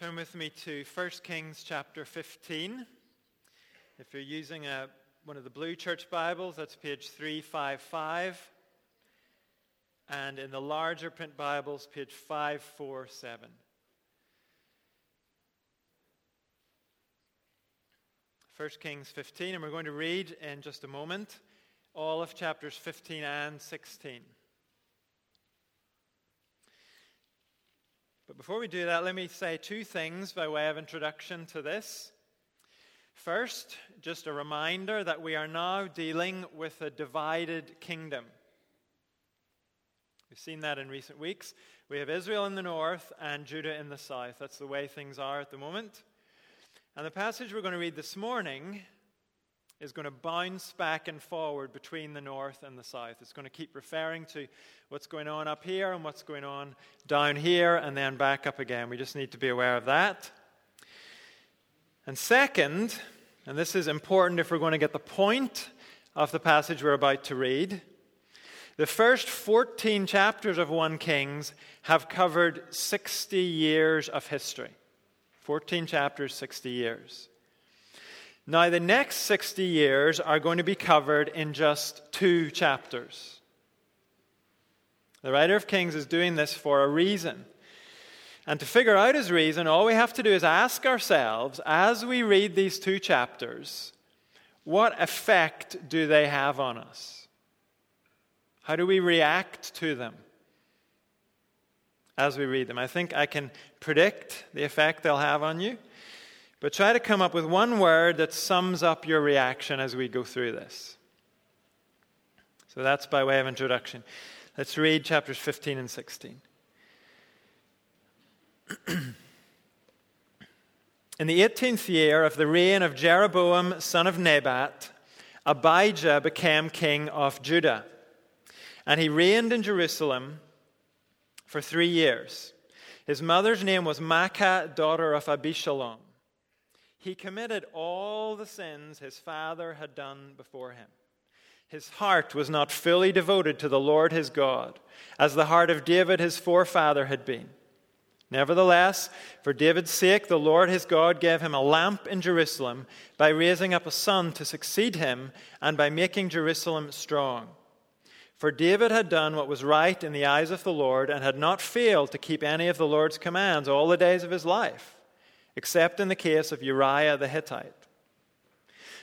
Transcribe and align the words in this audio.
Turn 0.00 0.16
with 0.16 0.34
me 0.34 0.48
to 0.64 0.82
1 0.94 1.10
Kings 1.22 1.62
chapter 1.62 2.06
15. 2.06 2.86
If 3.98 4.14
you're 4.14 4.22
using 4.22 4.64
a, 4.64 4.86
one 5.26 5.36
of 5.36 5.44
the 5.44 5.50
blue 5.50 5.76
church 5.76 6.08
Bibles, 6.08 6.56
that's 6.56 6.74
page 6.74 7.10
355. 7.10 8.40
And 10.08 10.38
in 10.38 10.50
the 10.50 10.60
larger 10.60 11.10
print 11.10 11.36
Bibles, 11.36 11.86
page 11.86 12.14
547. 12.14 13.50
First 18.54 18.80
Kings 18.80 19.10
15, 19.10 19.54
and 19.54 19.62
we're 19.62 19.68
going 19.68 19.84
to 19.84 19.92
read 19.92 20.34
in 20.40 20.62
just 20.62 20.82
a 20.82 20.88
moment 20.88 21.40
all 21.92 22.22
of 22.22 22.34
chapters 22.34 22.74
15 22.74 23.22
and 23.22 23.60
16. 23.60 24.20
But 28.30 28.36
before 28.36 28.60
we 28.60 28.68
do 28.68 28.86
that, 28.86 29.02
let 29.02 29.16
me 29.16 29.26
say 29.26 29.56
two 29.56 29.82
things 29.82 30.30
by 30.30 30.46
way 30.46 30.68
of 30.68 30.78
introduction 30.78 31.46
to 31.46 31.62
this. 31.62 32.12
First, 33.12 33.76
just 34.00 34.28
a 34.28 34.32
reminder 34.32 35.02
that 35.02 35.20
we 35.20 35.34
are 35.34 35.48
now 35.48 35.88
dealing 35.88 36.44
with 36.54 36.80
a 36.80 36.90
divided 36.90 37.80
kingdom. 37.80 38.24
We've 40.30 40.38
seen 40.38 40.60
that 40.60 40.78
in 40.78 40.88
recent 40.88 41.18
weeks. 41.18 41.54
We 41.88 41.98
have 41.98 42.08
Israel 42.08 42.46
in 42.46 42.54
the 42.54 42.62
north 42.62 43.12
and 43.20 43.46
Judah 43.46 43.74
in 43.74 43.88
the 43.88 43.98
south. 43.98 44.36
That's 44.38 44.58
the 44.58 44.66
way 44.68 44.86
things 44.86 45.18
are 45.18 45.40
at 45.40 45.50
the 45.50 45.58
moment. 45.58 46.04
And 46.96 47.04
the 47.04 47.10
passage 47.10 47.52
we're 47.52 47.62
going 47.62 47.72
to 47.72 47.78
read 47.78 47.96
this 47.96 48.16
morning 48.16 48.82
is 49.80 49.92
going 49.92 50.04
to 50.04 50.10
bounce 50.10 50.72
back 50.72 51.08
and 51.08 51.22
forward 51.22 51.72
between 51.72 52.12
the 52.12 52.20
north 52.20 52.62
and 52.62 52.78
the 52.78 52.84
south. 52.84 53.16
It's 53.22 53.32
going 53.32 53.44
to 53.44 53.50
keep 53.50 53.74
referring 53.74 54.26
to 54.26 54.46
what's 54.90 55.06
going 55.06 55.26
on 55.26 55.48
up 55.48 55.64
here 55.64 55.92
and 55.92 56.04
what's 56.04 56.22
going 56.22 56.44
on 56.44 56.74
down 57.06 57.34
here 57.34 57.76
and 57.76 57.96
then 57.96 58.16
back 58.16 58.46
up 58.46 58.58
again. 58.58 58.90
We 58.90 58.98
just 58.98 59.16
need 59.16 59.32
to 59.32 59.38
be 59.38 59.48
aware 59.48 59.76
of 59.76 59.86
that. 59.86 60.30
And 62.06 62.18
second, 62.18 62.94
and 63.46 63.56
this 63.56 63.74
is 63.74 63.88
important 63.88 64.38
if 64.38 64.50
we're 64.50 64.58
going 64.58 64.72
to 64.72 64.78
get 64.78 64.92
the 64.92 64.98
point 64.98 65.70
of 66.14 66.30
the 66.30 66.40
passage 66.40 66.82
we're 66.82 66.92
about 66.92 67.24
to 67.24 67.34
read, 67.34 67.80
the 68.76 68.86
first 68.86 69.28
14 69.28 70.06
chapters 70.06 70.58
of 70.58 70.68
1 70.68 70.98
Kings 70.98 71.54
have 71.82 72.08
covered 72.10 72.64
60 72.74 73.38
years 73.38 74.10
of 74.10 74.26
history. 74.26 74.70
14 75.40 75.86
chapters, 75.86 76.34
60 76.34 76.68
years. 76.68 77.29
Now, 78.50 78.68
the 78.68 78.80
next 78.80 79.18
60 79.18 79.62
years 79.62 80.18
are 80.18 80.40
going 80.40 80.58
to 80.58 80.64
be 80.64 80.74
covered 80.74 81.28
in 81.28 81.52
just 81.52 82.02
two 82.10 82.50
chapters. 82.50 83.38
The 85.22 85.30
writer 85.30 85.54
of 85.54 85.68
Kings 85.68 85.94
is 85.94 86.04
doing 86.04 86.34
this 86.34 86.52
for 86.52 86.82
a 86.82 86.88
reason. 86.88 87.44
And 88.48 88.58
to 88.58 88.66
figure 88.66 88.96
out 88.96 89.14
his 89.14 89.30
reason, 89.30 89.68
all 89.68 89.84
we 89.84 89.94
have 89.94 90.12
to 90.14 90.24
do 90.24 90.32
is 90.32 90.42
ask 90.42 90.84
ourselves, 90.84 91.60
as 91.64 92.04
we 92.04 92.24
read 92.24 92.56
these 92.56 92.80
two 92.80 92.98
chapters, 92.98 93.92
what 94.64 95.00
effect 95.00 95.88
do 95.88 96.08
they 96.08 96.26
have 96.26 96.58
on 96.58 96.76
us? 96.76 97.28
How 98.62 98.74
do 98.74 98.84
we 98.84 98.98
react 98.98 99.76
to 99.76 99.94
them 99.94 100.16
as 102.18 102.36
we 102.36 102.46
read 102.46 102.66
them? 102.66 102.78
I 102.78 102.88
think 102.88 103.14
I 103.14 103.26
can 103.26 103.52
predict 103.78 104.44
the 104.52 104.64
effect 104.64 105.04
they'll 105.04 105.18
have 105.18 105.44
on 105.44 105.60
you. 105.60 105.78
But 106.60 106.74
try 106.74 106.92
to 106.92 107.00
come 107.00 107.22
up 107.22 107.32
with 107.32 107.46
one 107.46 107.78
word 107.78 108.18
that 108.18 108.34
sums 108.34 108.82
up 108.82 109.06
your 109.06 109.22
reaction 109.22 109.80
as 109.80 109.96
we 109.96 110.08
go 110.08 110.22
through 110.22 110.52
this. 110.52 110.98
So 112.68 112.82
that's 112.82 113.06
by 113.06 113.24
way 113.24 113.40
of 113.40 113.46
introduction. 113.46 114.04
Let's 114.58 114.76
read 114.76 115.04
chapters 115.04 115.38
15 115.38 115.78
and 115.78 115.90
16. 115.90 116.40
In 121.18 121.26
the 121.26 121.40
18th 121.40 121.88
year 121.88 122.24
of 122.24 122.36
the 122.36 122.46
reign 122.46 122.82
of 122.82 122.94
Jeroboam, 122.94 123.80
son 123.80 124.06
of 124.06 124.18
Nebat, 124.18 124.90
Abijah 125.46 126.20
became 126.22 126.70
king 126.70 127.08
of 127.08 127.42
Judah. 127.42 127.84
And 128.86 129.00
he 129.00 129.08
reigned 129.08 129.52
in 129.52 129.62
Jerusalem 129.62 130.40
for 131.46 131.60
three 131.60 131.88
years. 131.88 132.52
His 133.06 133.20
mother's 133.20 133.64
name 133.64 133.84
was 133.84 133.98
Maacah, 133.98 134.74
daughter 134.74 135.12
of 135.14 135.24
Abishalom. 135.24 135.96
He 137.00 137.14
committed 137.14 137.64
all 137.72 138.36
the 138.36 138.44
sins 138.44 138.98
his 138.98 139.18
father 139.18 139.74
had 139.74 139.94
done 139.94 140.34
before 140.36 140.72
him. 140.72 140.86
His 141.66 141.88
heart 141.88 142.34
was 142.34 142.50
not 142.50 142.70
fully 142.70 143.10
devoted 143.10 143.58
to 143.58 143.70
the 143.70 143.80
Lord 143.80 144.12
his 144.12 144.28
God, 144.28 144.78
as 145.18 145.34
the 145.34 145.46
heart 145.46 145.70
of 145.70 145.86
David 145.86 146.20
his 146.20 146.36
forefather 146.36 147.06
had 147.06 147.24
been. 147.24 147.48
Nevertheless, 148.30 149.08
for 149.42 149.54
David's 149.54 149.90
sake, 149.90 150.28
the 150.28 150.38
Lord 150.38 150.68
his 150.68 150.84
God 150.84 151.20
gave 151.20 151.40
him 151.40 151.54
a 151.54 151.62
lamp 151.62 152.06
in 152.06 152.20
Jerusalem 152.20 152.86
by 153.16 153.28
raising 153.28 153.72
up 153.72 153.86
a 153.86 153.90
son 153.90 154.32
to 154.34 154.44
succeed 154.44 154.96
him 154.96 155.32
and 155.62 155.78
by 155.78 155.88
making 155.88 156.28
Jerusalem 156.28 156.92
strong. 156.92 157.48
For 158.36 158.52
David 158.52 158.90
had 158.90 159.08
done 159.08 159.36
what 159.36 159.48
was 159.48 159.64
right 159.64 160.04
in 160.04 160.12
the 160.12 160.26
eyes 160.26 160.50
of 160.50 160.64
the 160.64 160.72
Lord 160.72 161.08
and 161.08 161.24
had 161.24 161.38
not 161.38 161.62
failed 161.62 162.10
to 162.10 162.18
keep 162.18 162.42
any 162.42 162.68
of 162.68 162.76
the 162.76 162.86
Lord's 162.86 163.16
commands 163.16 163.68
all 163.70 163.88
the 163.88 163.96
days 163.96 164.22
of 164.22 164.30
his 164.30 164.44
life 164.44 164.99
except 165.56 166.00
in 166.00 166.08
the 166.08 166.14
case 166.14 166.52
of 166.52 166.62
Uriah 166.62 167.16
the 167.16 167.28
Hittite. 167.28 167.74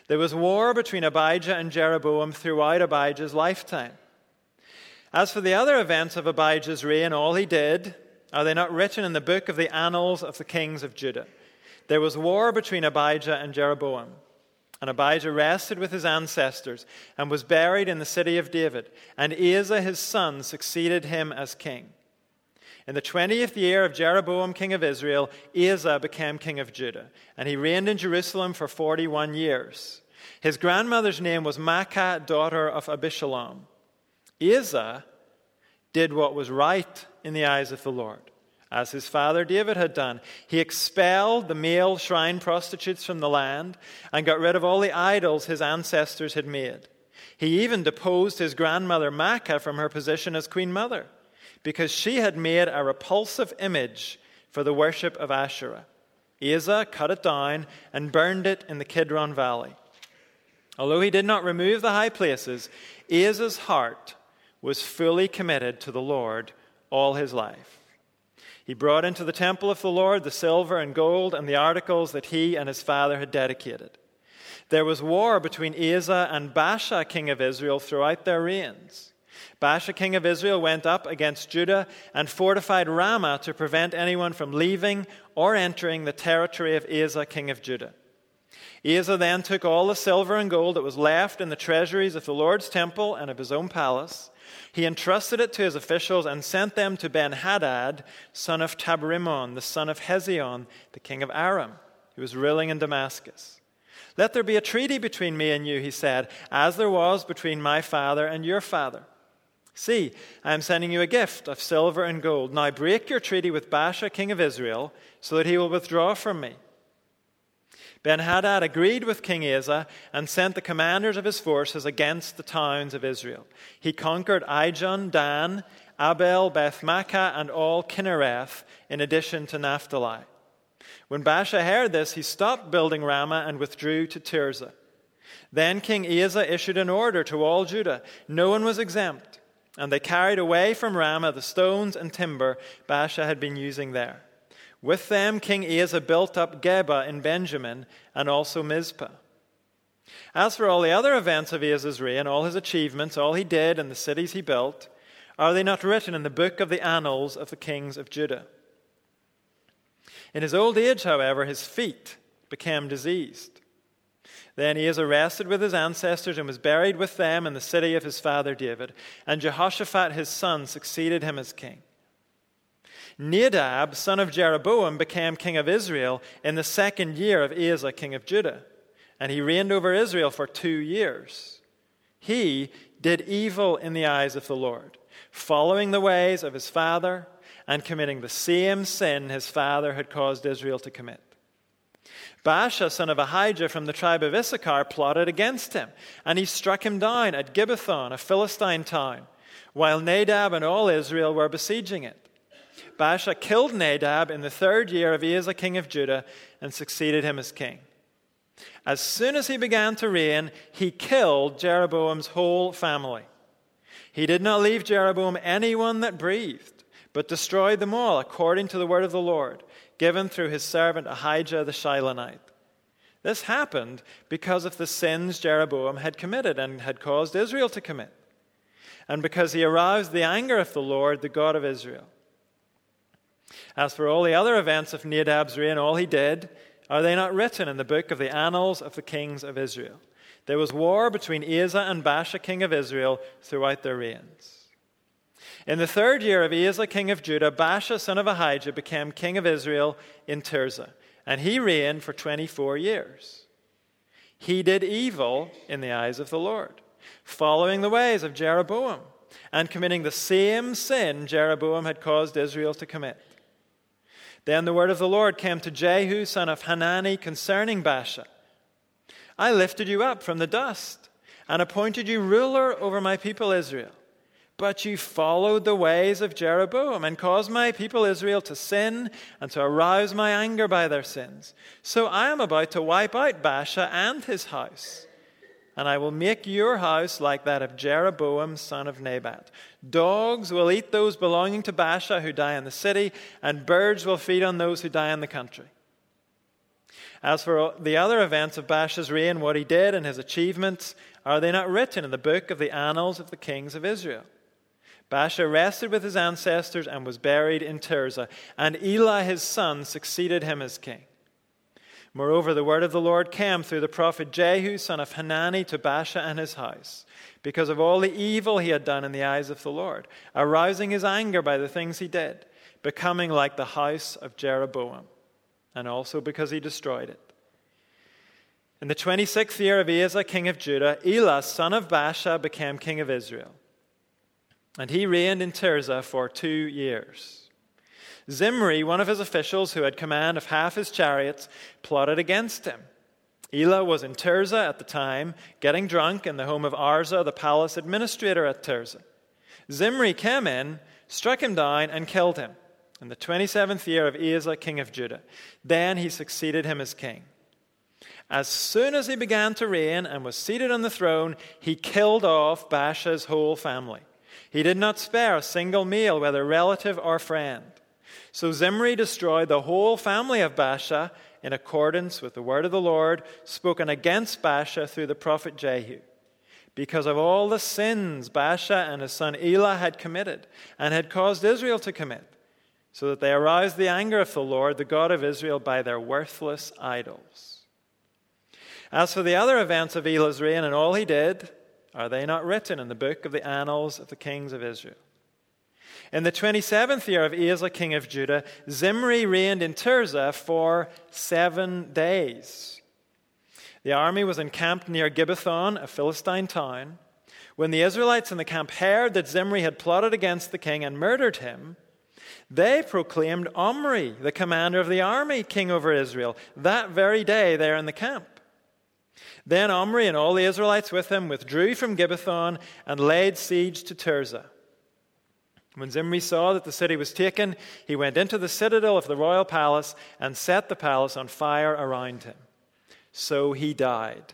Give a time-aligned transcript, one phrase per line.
[0.07, 3.93] There was war between Abijah and Jeroboam throughout Abijah's lifetime.
[5.13, 7.95] As for the other events of Abijah's reign, all he did,
[8.31, 11.27] are they not written in the book of the annals of the kings of Judah?
[11.87, 14.09] There was war between Abijah and Jeroboam.
[14.79, 16.85] And Abijah rested with his ancestors
[17.17, 18.91] and was buried in the city of David.
[19.17, 21.89] And Asa his son succeeded him as king.
[22.87, 27.47] In the 20th year of Jeroboam, king of Israel, Asa became king of Judah, and
[27.47, 30.01] he reigned in Jerusalem for 41 years.
[30.39, 33.59] His grandmother's name was Maacah, daughter of Abishalom.
[34.41, 35.03] Asa
[35.91, 38.31] did what was right in the eyes of the Lord,
[38.71, 40.21] as his father David had done.
[40.47, 43.77] He expelled the male shrine prostitutes from the land
[44.13, 46.87] and got rid of all the idols his ancestors had made.
[47.35, 51.07] He even deposed his grandmother Maacah from her position as queen mother
[51.67, 54.17] because she had made a repulsive image
[54.51, 55.85] for the worship of Asherah.
[56.41, 59.75] Asa cut it down and burned it in the Kidron Valley.
[60.79, 62.69] Although he did not remove the high places,
[63.11, 64.15] Asa's heart
[64.61, 66.53] was fully committed to the Lord
[66.89, 67.79] all his life.
[68.63, 72.13] He brought into the temple of the Lord the silver and gold and the articles
[72.13, 73.97] that he and his father had dedicated.
[74.69, 79.11] There was war between Asa and Baasha, king of Israel, throughout their reigns.
[79.59, 84.51] Baasha, king of Israel, went up against Judah and fortified Ramah to prevent anyone from
[84.51, 87.93] leaving or entering the territory of Asa, king of Judah.
[88.85, 92.25] Asa then took all the silver and gold that was left in the treasuries of
[92.25, 94.29] the Lord's temple and of his own palace.
[94.71, 98.03] He entrusted it to his officials and sent them to Ben Hadad,
[98.33, 101.73] son of Tabrimon, the son of Hezion, the king of Aram,
[102.15, 103.59] who was ruling in Damascus.
[104.15, 107.61] Let there be a treaty between me and you, he said, as there was between
[107.61, 109.03] my father and your father.
[109.77, 110.11] See,
[110.43, 112.51] I am sending you a gift of silver and gold.
[112.51, 114.91] Now break your treaty with Baasha, king of Israel,
[115.21, 116.55] so that he will withdraw from me.
[118.01, 122.43] Ben Hadad agreed with King Asa and sent the commanders of his forces against the
[122.43, 123.45] towns of Israel.
[123.79, 125.63] He conquered Ijon, Dan,
[126.01, 130.23] Abel, Beth Maacah, and all Kinnereth, in addition to Naphtali.
[131.07, 134.73] When Baasha heard this, he stopped building Ramah and withdrew to Tirzah.
[135.51, 138.01] Then King Asa issued an order to all Judah.
[138.27, 139.26] No one was exempt,
[139.77, 142.57] and they carried away from Ramah the stones and timber
[142.89, 144.23] Baasha had been using there.
[144.81, 149.09] With them, King Asa built up Geba in Benjamin and also Mizpah.
[150.33, 153.79] As for all the other events of Asa's reign, all his achievements, all he did,
[153.79, 154.87] and the cities he built,
[155.37, 158.45] are they not written in the book of the annals of the kings of Judah?
[160.33, 162.17] In his old age, however, his feet
[162.49, 163.56] became diseased.
[164.57, 167.93] Then he is arrested with his ancestors and was buried with them in the city
[167.93, 168.91] of his father David.
[169.27, 171.83] And Jehoshaphat his son succeeded him as king.
[173.19, 178.15] Nadab, son of Jeroboam, became king of Israel in the second year of Asa, king
[178.15, 178.63] of Judah.
[179.19, 181.61] And he reigned over Israel for two years.
[182.19, 184.97] He did evil in the eyes of the Lord,
[185.29, 187.27] following the ways of his father
[187.67, 191.21] and committing the same sin his father had caused Israel to commit.
[192.47, 195.89] Baasha, son of Ahijah from the tribe of Issachar, plotted against him,
[196.23, 199.27] and he struck him down at Gibbethon, a Philistine town,
[199.73, 202.29] while Nadab and all Israel were besieging it.
[202.97, 206.23] Baasha killed Nadab in the third year of Asa, king of Judah,
[206.61, 207.79] and succeeded him as king.
[208.85, 213.23] As soon as he began to reign, he killed Jeroboam's whole family.
[214.09, 216.76] He did not leave Jeroboam anyone that breathed,
[217.17, 219.63] but destroyed them all according to the word of the Lord,
[219.97, 222.37] given through his servant Ahijah the Shilonite.
[223.23, 228.13] This happened because of the sins Jeroboam had committed and had caused Israel to commit,
[229.07, 232.05] and because he aroused the anger of the Lord, the God of Israel.
[233.75, 236.49] As for all the other events of Nadab's reign, all he did,
[236.87, 239.99] are they not written in the book of the annals of the kings of Israel?
[240.45, 244.56] There was war between Asa and Baasha, king of Israel, throughout their reigns.
[245.67, 249.37] In the third year of Asa, king of Judah, Baasha, son of Ahijah, became king
[249.37, 250.91] of Israel in Tirzah,
[251.25, 253.47] and he reigned for 24 years.
[254.39, 256.81] He did evil in the eyes of the Lord,
[257.25, 259.01] following the ways of Jeroboam,
[259.51, 263.19] and committing the same sin Jeroboam had caused Israel to commit.
[264.45, 268.23] Then the word of the Lord came to Jehu, son of Hanani, concerning Baasha.
[269.37, 271.09] I lifted you up from the dust
[271.49, 273.91] and appointed you ruler over my people Israel.
[274.57, 279.51] But you followed the ways of Jeroboam and caused my people Israel to sin and
[279.51, 281.53] to arouse my anger by their sins.
[281.83, 285.07] So I am about to wipe out Baasha and his house
[285.77, 289.51] and I will make your house like that of Jeroboam, son of Nebat.
[289.87, 293.13] Dogs will eat those belonging to Baasha who die in the city,
[293.43, 295.67] and birds will feed on those who die in the country.
[297.21, 301.39] As for the other events of Baasha's reign, what he did and his achievements, are
[301.39, 304.23] they not written in the book of the annals of the kings of Israel?
[305.09, 308.27] Baasha rested with his ancestors and was buried in Tirzah,
[308.57, 311.03] and Elah his son succeeded him as king.
[312.13, 315.77] Moreover, the word of the Lord came through the prophet Jehu, son of Hanani, to
[315.77, 317.05] Baasha and his house,
[317.43, 320.89] because of all the evil he had done in the eyes of the Lord, arousing
[320.89, 322.45] his anger by the things he did,
[322.81, 325.05] becoming like the house of Jeroboam,
[325.75, 327.19] and also because he destroyed it.
[328.81, 332.99] In the 26th year of Asa, king of Judah, Elah, son of Baasha, became king
[332.99, 333.53] of Israel.
[334.77, 337.49] And he reigned in Tirzah for two years.
[338.29, 341.47] Zimri, one of his officials who had command of half his chariots,
[341.81, 342.81] plotted against him.
[343.53, 347.31] Elah was in Tirzah at the time, getting drunk in the home of Arza, the
[347.31, 349.03] palace administrator at Tirzah.
[349.71, 352.51] Zimri came in, struck him down, and killed him
[353.01, 355.21] in the 27th year of Asa, king of Judah.
[355.63, 357.23] Then he succeeded him as king.
[358.29, 362.25] As soon as he began to reign and was seated on the throne, he killed
[362.25, 364.01] off Baasha's whole family.
[364.49, 367.63] He did not spare a single male, whether relative or friend.
[368.31, 371.11] So Zimri destroyed the whole family of Baasha
[371.43, 375.99] in accordance with the word of the Lord spoken against Baasha through the prophet Jehu.
[376.75, 381.43] Because of all the sins Baasha and his son Elah had committed and had caused
[381.43, 382.23] Israel to commit,
[382.91, 385.99] so that they aroused the anger of the Lord, the God of Israel, by their
[385.99, 387.65] worthless idols.
[388.91, 391.49] As for the other events of Elah's reign and all he did,
[391.97, 394.95] are they not written in the book of the annals of the kings of Israel?
[396.13, 401.91] In the 27th year of Asa, king of Judah, Zimri reigned in Tirzah for seven
[401.93, 402.81] days.
[403.83, 406.99] The army was encamped near Gibbethon, a Philistine town.
[407.55, 410.99] When the Israelites in the camp heard that Zimri had plotted against the king and
[410.99, 411.77] murdered him,
[412.51, 417.75] they proclaimed Omri, the commander of the army, king over Israel, that very day there
[417.75, 418.36] in the camp.
[419.45, 423.95] Then Omri and all the Israelites with him withdrew from Gibbethon and laid siege to
[423.95, 424.45] Tirzah.
[425.75, 427.55] When Zimri saw that the city was taken,
[427.85, 431.73] he went into the citadel of the royal palace and set the palace on fire
[431.73, 432.35] around him.
[433.11, 434.33] So he died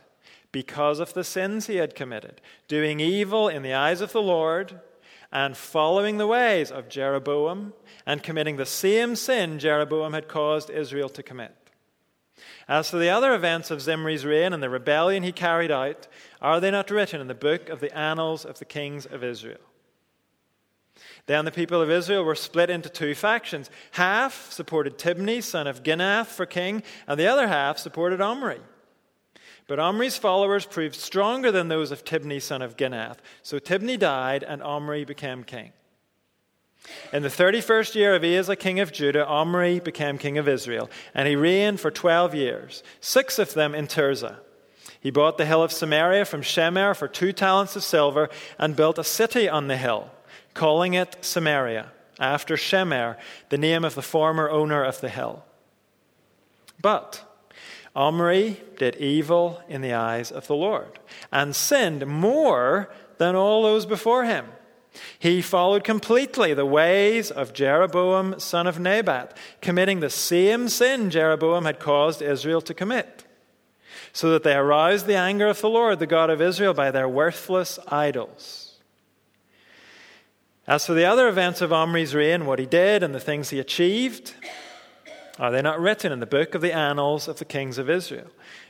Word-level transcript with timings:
because 0.54 1.00
of 1.00 1.14
the 1.14 1.24
sins 1.24 1.68
he 1.68 1.78
had 1.78 1.96
committed, 1.96 2.40
doing 2.70 3.02
evil 3.02 3.50
in 3.50 3.62
the 3.62 3.74
eyes 3.74 4.00
of 4.00 4.14
the 4.14 4.22
Lord 4.22 4.80
and 5.34 5.58
following 5.58 6.18
the 6.18 6.28
ways 6.28 6.72
of 6.72 6.88
Jeroboam 6.88 7.74
and 8.06 8.24
committing 8.24 8.56
the 8.56 8.66
same 8.66 9.16
sin 9.16 9.60
Jeroboam 9.60 10.14
had 10.14 10.30
caused 10.30 10.70
Israel 10.70 11.10
to 11.10 11.24
commit. 11.24 11.56
As 12.68 12.90
for 12.90 12.98
the 12.98 13.10
other 13.10 13.34
events 13.34 13.72
of 13.72 13.82
Zimri's 13.82 14.26
reign 14.26 14.54
and 14.54 14.64
the 14.64 14.70
rebellion 14.70 15.24
he 15.24 15.32
carried 15.32 15.72
out, 15.72 16.08
are 16.42 16.60
they 16.60 16.72
not 16.72 16.90
written 16.90 17.20
in 17.20 17.28
the 17.28 17.36
book 17.36 17.70
of 17.70 17.80
the 17.80 17.96
annals 17.98 18.46
of 18.46 18.60
the 18.60 18.66
kings 18.66 19.06
of 19.06 19.24
Israel? 19.24 19.60
Then 21.26 21.46
the 21.46 21.52
people 21.52 21.82
of 21.82 21.90
Israel 21.90 22.24
were 22.24 22.36
split 22.36 22.70
into 22.70 22.90
two 22.90 23.16
factions. 23.16 23.70
Half 23.92 24.52
supported 24.52 24.98
Tibni, 24.98 25.42
son 25.42 25.68
of 25.68 25.84
Ginath, 25.84 26.28
for 26.28 26.46
king, 26.46 26.84
and 27.08 27.20
the 27.20 27.28
other 27.28 27.48
half 27.48 27.78
supported 27.78 28.22
Omri. 28.22 28.60
But 29.68 29.80
Omri's 29.80 30.18
followers 30.18 30.66
proved 30.66 30.96
stronger 30.96 31.52
than 31.52 31.70
those 31.70 31.92
of 31.92 32.04
Tibni, 32.04 32.42
son 32.42 32.62
of 32.62 32.76
Ginath. 32.76 33.18
So 33.42 33.60
Tibni 33.60 33.98
died, 33.98 34.44
and 34.44 34.62
Omri 34.62 35.06
became 35.06 35.44
king. 35.44 35.72
In 37.12 37.24
the 37.24 37.30
31st 37.30 37.96
year 37.96 38.16
of 38.16 38.24
Asa, 38.24 38.56
king 38.56 38.80
of 38.80 38.92
Judah, 38.92 39.26
Omri 39.26 39.80
became 39.80 40.18
king 40.18 40.38
of 40.38 40.48
Israel, 40.48 40.90
and 41.14 41.28
he 41.28 41.36
reigned 41.36 41.80
for 41.80 41.92
12 41.92 42.36
years, 42.36 42.84
six 43.00 43.40
of 43.40 43.54
them 43.54 43.74
in 43.74 43.88
Tirzah. 43.88 44.38
He 45.00 45.12
bought 45.12 45.38
the 45.38 45.46
hill 45.46 45.64
of 45.64 45.72
Samaria 45.72 46.26
from 46.26 46.42
Shemer 46.42 46.96
for 46.96 47.08
two 47.08 47.34
talents 47.34 47.76
of 47.76 47.84
silver 47.84 48.30
and 48.58 48.76
built 48.76 48.98
a 48.98 49.04
city 49.04 49.50
on 49.50 49.68
the 49.68 49.78
hill 49.78 50.12
calling 50.54 50.94
it 50.94 51.18
Samaria, 51.22 51.92
after 52.20 52.56
Shemer, 52.56 53.18
the 53.50 53.58
name 53.58 53.84
of 53.84 53.96
the 53.96 54.02
former 54.02 54.50
owner 54.50 54.84
of 54.84 55.02
the 55.02 55.10
hill. 55.10 55.44
But 56.82 57.24
Omri 57.96 58.62
did 58.78 58.96
evil 58.96 59.62
in 59.68 59.82
the 59.82 59.94
eyes 59.94 60.32
of 60.32 60.48
the 60.48 60.56
Lord 60.56 61.00
and 61.32 61.56
sinned 61.56 62.06
more 62.06 62.90
than 63.18 63.36
all 63.36 63.64
those 63.64 63.86
before 63.86 64.26
him. 64.26 64.46
He 65.18 65.42
followed 65.42 65.84
completely 65.84 66.54
the 66.54 66.66
ways 66.66 67.32
of 67.32 67.54
Jeroboam, 67.54 68.40
son 68.40 68.68
of 68.68 68.80
Nebat, 68.80 69.38
committing 69.62 70.00
the 70.00 70.10
same 70.10 70.70
sin 70.70 71.10
Jeroboam 71.10 71.66
had 71.66 71.80
caused 71.80 72.22
Israel 72.22 72.62
to 72.62 72.74
commit, 72.74 73.24
so 74.12 74.32
that 74.32 74.44
they 74.44 74.56
aroused 74.56 75.08
the 75.08 75.16
anger 75.16 75.48
of 75.48 75.62
the 75.62 75.70
Lord, 75.70 76.00
the 76.00 76.08
God 76.08 76.30
of 76.30 76.42
Israel, 76.42 76.74
by 76.74 76.92
their 76.92 77.10
worthless 77.10 77.80
idols. 77.88 78.74
As 80.66 80.86
for 80.86 80.94
the 80.94 81.06
other 81.06 81.28
events 81.28 81.62
of 81.62 81.74
Omri's 81.74 82.16
reign, 82.16 82.46
what 82.46 82.60
he 82.60 82.66
did 82.66 83.04
and 83.04 83.14
the 83.14 83.20
things 83.20 83.50
he 83.50 83.60
achieved, 83.60 84.34
are 85.40 85.52
they 85.52 85.62
not 85.62 85.80
written 85.80 86.12
in 86.12 86.20
the 86.20 86.26
book 86.26 86.54
of 86.56 86.62
the 86.62 86.74
annals 86.74 87.28
of 87.28 87.40
the 87.40 87.46
kings 87.46 87.78
of 87.78 87.90
Israel? 87.90 88.28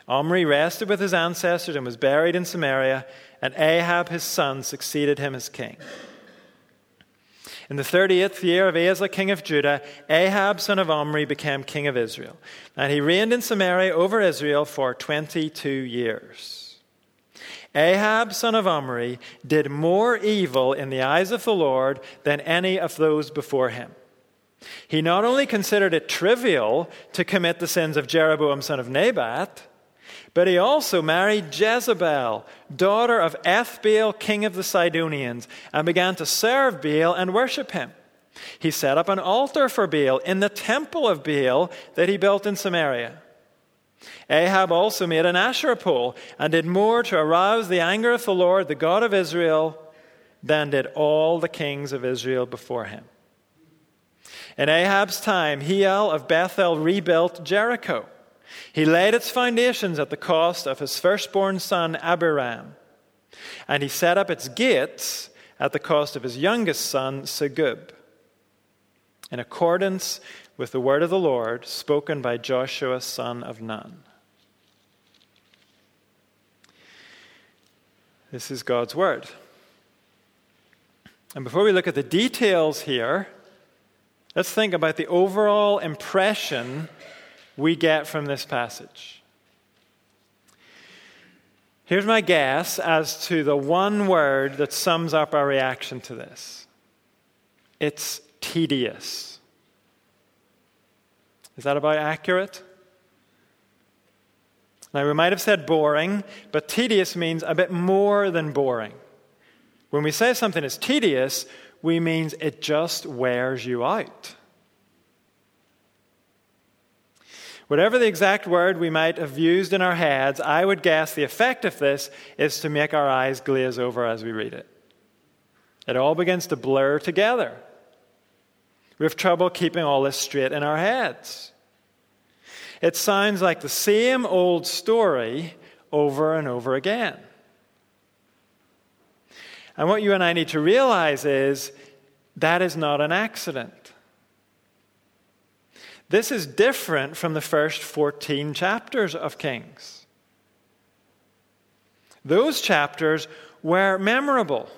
Omri 0.08 0.44
rested 0.44 0.90
with 0.90 1.00
his 1.00 1.14
ancestors 1.14 1.76
and 1.76 1.86
was 1.86 1.98
buried 1.98 2.36
in 2.36 2.46
Samaria, 2.46 3.06
and 3.42 3.54
Ahab 3.56 4.10
his 4.10 4.24
son 4.24 4.64
succeeded 4.64 5.20
him 5.20 5.36
as 5.36 5.50
king. 5.50 5.78
In 7.70 7.78
the 7.78 7.84
30th 7.84 8.44
year 8.44 8.68
of 8.68 8.76
Asa, 8.76 9.08
king 9.08 9.32
of 9.32 9.44
Judah, 9.44 9.82
Ahab, 10.10 10.60
son 10.60 10.80
of 10.80 10.90
Omri, 10.90 11.26
became 11.26 11.64
king 11.64 11.88
of 11.88 11.96
Israel. 11.96 12.38
And 12.76 12.92
he 12.92 13.02
reigned 13.02 13.34
in 13.34 13.42
Samaria 13.42 13.94
over 13.94 14.20
Israel 14.20 14.66
for 14.66 14.94
22 14.94 15.70
years. 15.70 16.80
Ahab, 17.76 18.34
son 18.34 18.54
of 18.54 18.68
Omri, 18.68 19.20
did 19.46 19.72
more 19.72 20.18
evil 20.18 20.74
in 20.74 20.90
the 20.90 21.02
eyes 21.02 21.32
of 21.32 21.44
the 21.44 21.54
Lord 21.54 22.00
than 22.24 22.40
any 22.42 22.80
of 22.80 22.98
those 22.98 23.32
before 23.32 23.70
him. 23.70 23.92
He 24.88 25.02
not 25.02 25.26
only 25.26 25.46
considered 25.46 25.94
it 25.94 26.08
trivial 26.08 26.90
to 27.14 27.26
commit 27.26 27.60
the 27.60 27.68
sins 27.68 27.98
of 27.98 28.08
Jeroboam, 28.08 28.62
son 28.62 28.80
of 28.80 28.90
Nebat, 28.90 29.64
but 30.34 30.48
he 30.48 30.58
also 30.58 31.02
married 31.02 31.54
Jezebel, 31.54 32.46
daughter 32.76 33.20
of 33.20 33.36
Ethbaal, 33.44 34.18
king 34.18 34.46
of 34.46 34.56
the 34.56 34.64
Sidonians, 34.64 35.48
and 35.72 35.86
began 35.86 36.16
to 36.16 36.26
serve 36.26 36.82
Baal 36.82 37.14
and 37.14 37.34
worship 37.34 37.72
him. 37.72 37.92
He 38.58 38.72
set 38.72 38.98
up 38.98 39.10
an 39.10 39.20
altar 39.20 39.70
for 39.70 39.86
Baal 39.86 40.18
in 40.20 40.40
the 40.40 40.50
temple 40.50 41.08
of 41.08 41.24
Baal 41.24 41.72
that 41.96 42.10
he 42.10 42.18
built 42.18 42.48
in 42.48 42.56
Samaria. 42.56 43.22
Ahab 44.30 44.72
also 44.72 45.06
made 45.06 45.26
an 45.26 45.36
Asherah 45.36 45.76
pole 45.76 46.16
and 46.40 46.52
did 46.52 46.66
more 46.66 47.04
to 47.04 47.18
arouse 47.18 47.70
the 47.70 47.80
anger 47.80 48.12
of 48.12 48.26
the 48.26 48.34
Lord, 48.34 48.68
the 48.68 48.76
God 48.76 49.04
of 49.04 49.14
Israel, 49.14 49.78
than 50.42 50.72
did 50.72 50.88
all 50.88 51.40
the 51.40 51.48
kings 51.48 51.94
of 51.94 52.04
Israel 52.04 52.46
before 52.46 52.86
him. 52.86 53.06
In 54.58 54.68
Ahab's 54.68 55.22
time, 55.22 55.62
Hiel 55.62 56.12
of 56.12 56.28
Bethel 56.28 56.78
rebuilt 56.78 57.44
Jericho. 57.44 58.08
He 58.72 58.86
laid 58.86 59.14
its 59.14 59.30
foundations 59.30 60.00
at 60.00 60.10
the 60.10 60.18
cost 60.18 60.68
of 60.68 60.80
his 60.80 61.00
firstborn 61.00 61.60
son 61.60 61.96
Abiram, 61.98 62.76
and 63.68 63.84
he 63.84 63.90
set 63.90 64.18
up 64.18 64.30
its 64.30 64.48
gates 64.48 65.30
at 65.60 65.72
the 65.72 65.80
cost 65.80 66.16
of 66.16 66.24
his 66.24 66.38
youngest 66.38 66.86
son 66.86 67.24
Segub, 67.24 67.92
in 69.32 69.40
accordance 69.40 70.20
with 70.58 70.72
the 70.72 70.82
word 70.82 71.04
of 71.04 71.10
the 71.10 71.20
Lord 71.20 71.66
spoken 71.66 72.22
by 72.22 72.38
Joshua 72.38 73.02
son 73.02 73.44
of 73.44 73.62
Nun. 73.62 74.04
This 78.32 78.50
is 78.50 78.64
God's 78.64 78.96
Word. 78.96 79.28
And 81.36 81.44
before 81.44 81.64
we 81.64 81.72
look 81.72 81.88
at 81.88 81.94
the 81.94 82.02
details 82.02 82.82
here, 82.82 83.28
let's 84.36 84.52
think 84.52 84.74
about 84.74 84.98
the 84.98 85.06
overall 85.06 85.78
impression 85.78 86.90
we 87.58 87.76
get 87.76 88.08
from 88.08 88.26
this 88.26 88.46
passage. 88.46 89.22
Here's 91.86 92.06
my 92.06 92.22
guess 92.22 92.80
as 92.80 93.28
to 93.28 93.44
the 93.44 93.58
one 93.58 94.08
word 94.08 94.58
that 94.58 94.74
sums 94.74 95.14
up 95.14 95.34
our 95.34 95.46
reaction 95.46 96.02
to 96.02 96.16
this 96.16 96.68
it's 97.80 98.22
tedious. 98.40 99.40
Is 101.58 101.66
that 101.66 101.78
about 101.78 101.98
accurate? 101.98 102.64
Now, 104.94 105.06
we 105.06 105.14
might 105.14 105.32
have 105.32 105.42
said 105.42 105.66
boring, 105.66 106.24
but 106.52 106.68
tedious 106.68 107.16
means 107.16 107.44
a 107.44 107.56
bit 107.56 107.72
more 107.72 108.32
than 108.32 108.54
boring. 108.54 108.94
When 109.90 110.04
we 110.04 110.12
say 110.12 110.34
something 110.34 110.64
is 110.64 110.78
tedious, 110.78 111.46
we 111.82 112.00
mean 112.00 112.30
it 112.40 112.62
just 112.62 113.06
wears 113.06 113.66
you 113.66 113.84
out. 113.84 114.36
Whatever 117.74 117.98
the 117.98 118.06
exact 118.06 118.46
word 118.46 118.80
we 118.80 118.92
might 118.92 119.18
have 119.18 119.40
used 119.40 119.74
in 119.74 119.82
our 119.82 119.96
heads, 119.96 120.40
I 120.40 120.64
would 120.64 120.84
guess 120.84 121.16
the 121.16 121.24
effect 121.24 121.66
of 121.66 121.80
this 121.80 122.12
is 122.38 122.60
to 122.60 122.70
make 122.70 122.94
our 122.94 123.10
eyes 123.10 123.42
glaze 123.42 123.80
over 123.80 124.06
as 124.06 124.24
we 124.24 124.32
read 124.32 124.54
it. 124.54 124.68
It 125.88 125.98
all 125.98 126.14
begins 126.14 126.46
to 126.46 126.56
blur 126.56 127.00
together. 127.00 127.58
We 129.00 129.06
have 129.06 129.16
trouble 129.16 129.50
keeping 129.50 129.84
all 129.84 130.04
this 130.04 130.18
straight 130.18 130.52
in 130.52 130.62
our 130.62 130.78
heads. 130.78 131.52
It 132.80 132.96
sounds 132.96 133.42
like 133.42 133.62
the 133.62 133.70
same 133.70 134.24
old 134.24 134.68
story 134.68 135.56
over 135.92 136.36
and 136.36 136.48
over 136.48 136.76
again. 136.76 137.18
And 139.76 139.90
what 139.90 140.04
you 140.04 140.14
and 140.14 140.24
I 140.24 140.34
need 140.34 140.50
to 140.50 140.60
realize 140.60 141.26
is 141.26 141.72
that 142.36 142.62
is 142.62 142.78
not 142.78 143.02
an 143.02 143.12
accident. 143.12 143.83
This 146.10 146.32
is 146.32 146.46
different 146.46 147.18
from 147.18 147.34
the 147.34 147.42
first 147.42 147.82
14 147.82 148.54
chapters 148.54 149.16
of 149.16 149.38
Kings. 149.38 150.06
Those 152.24 152.62
chapters 152.62 153.28
were 153.62 153.98
memorable. 153.98 154.70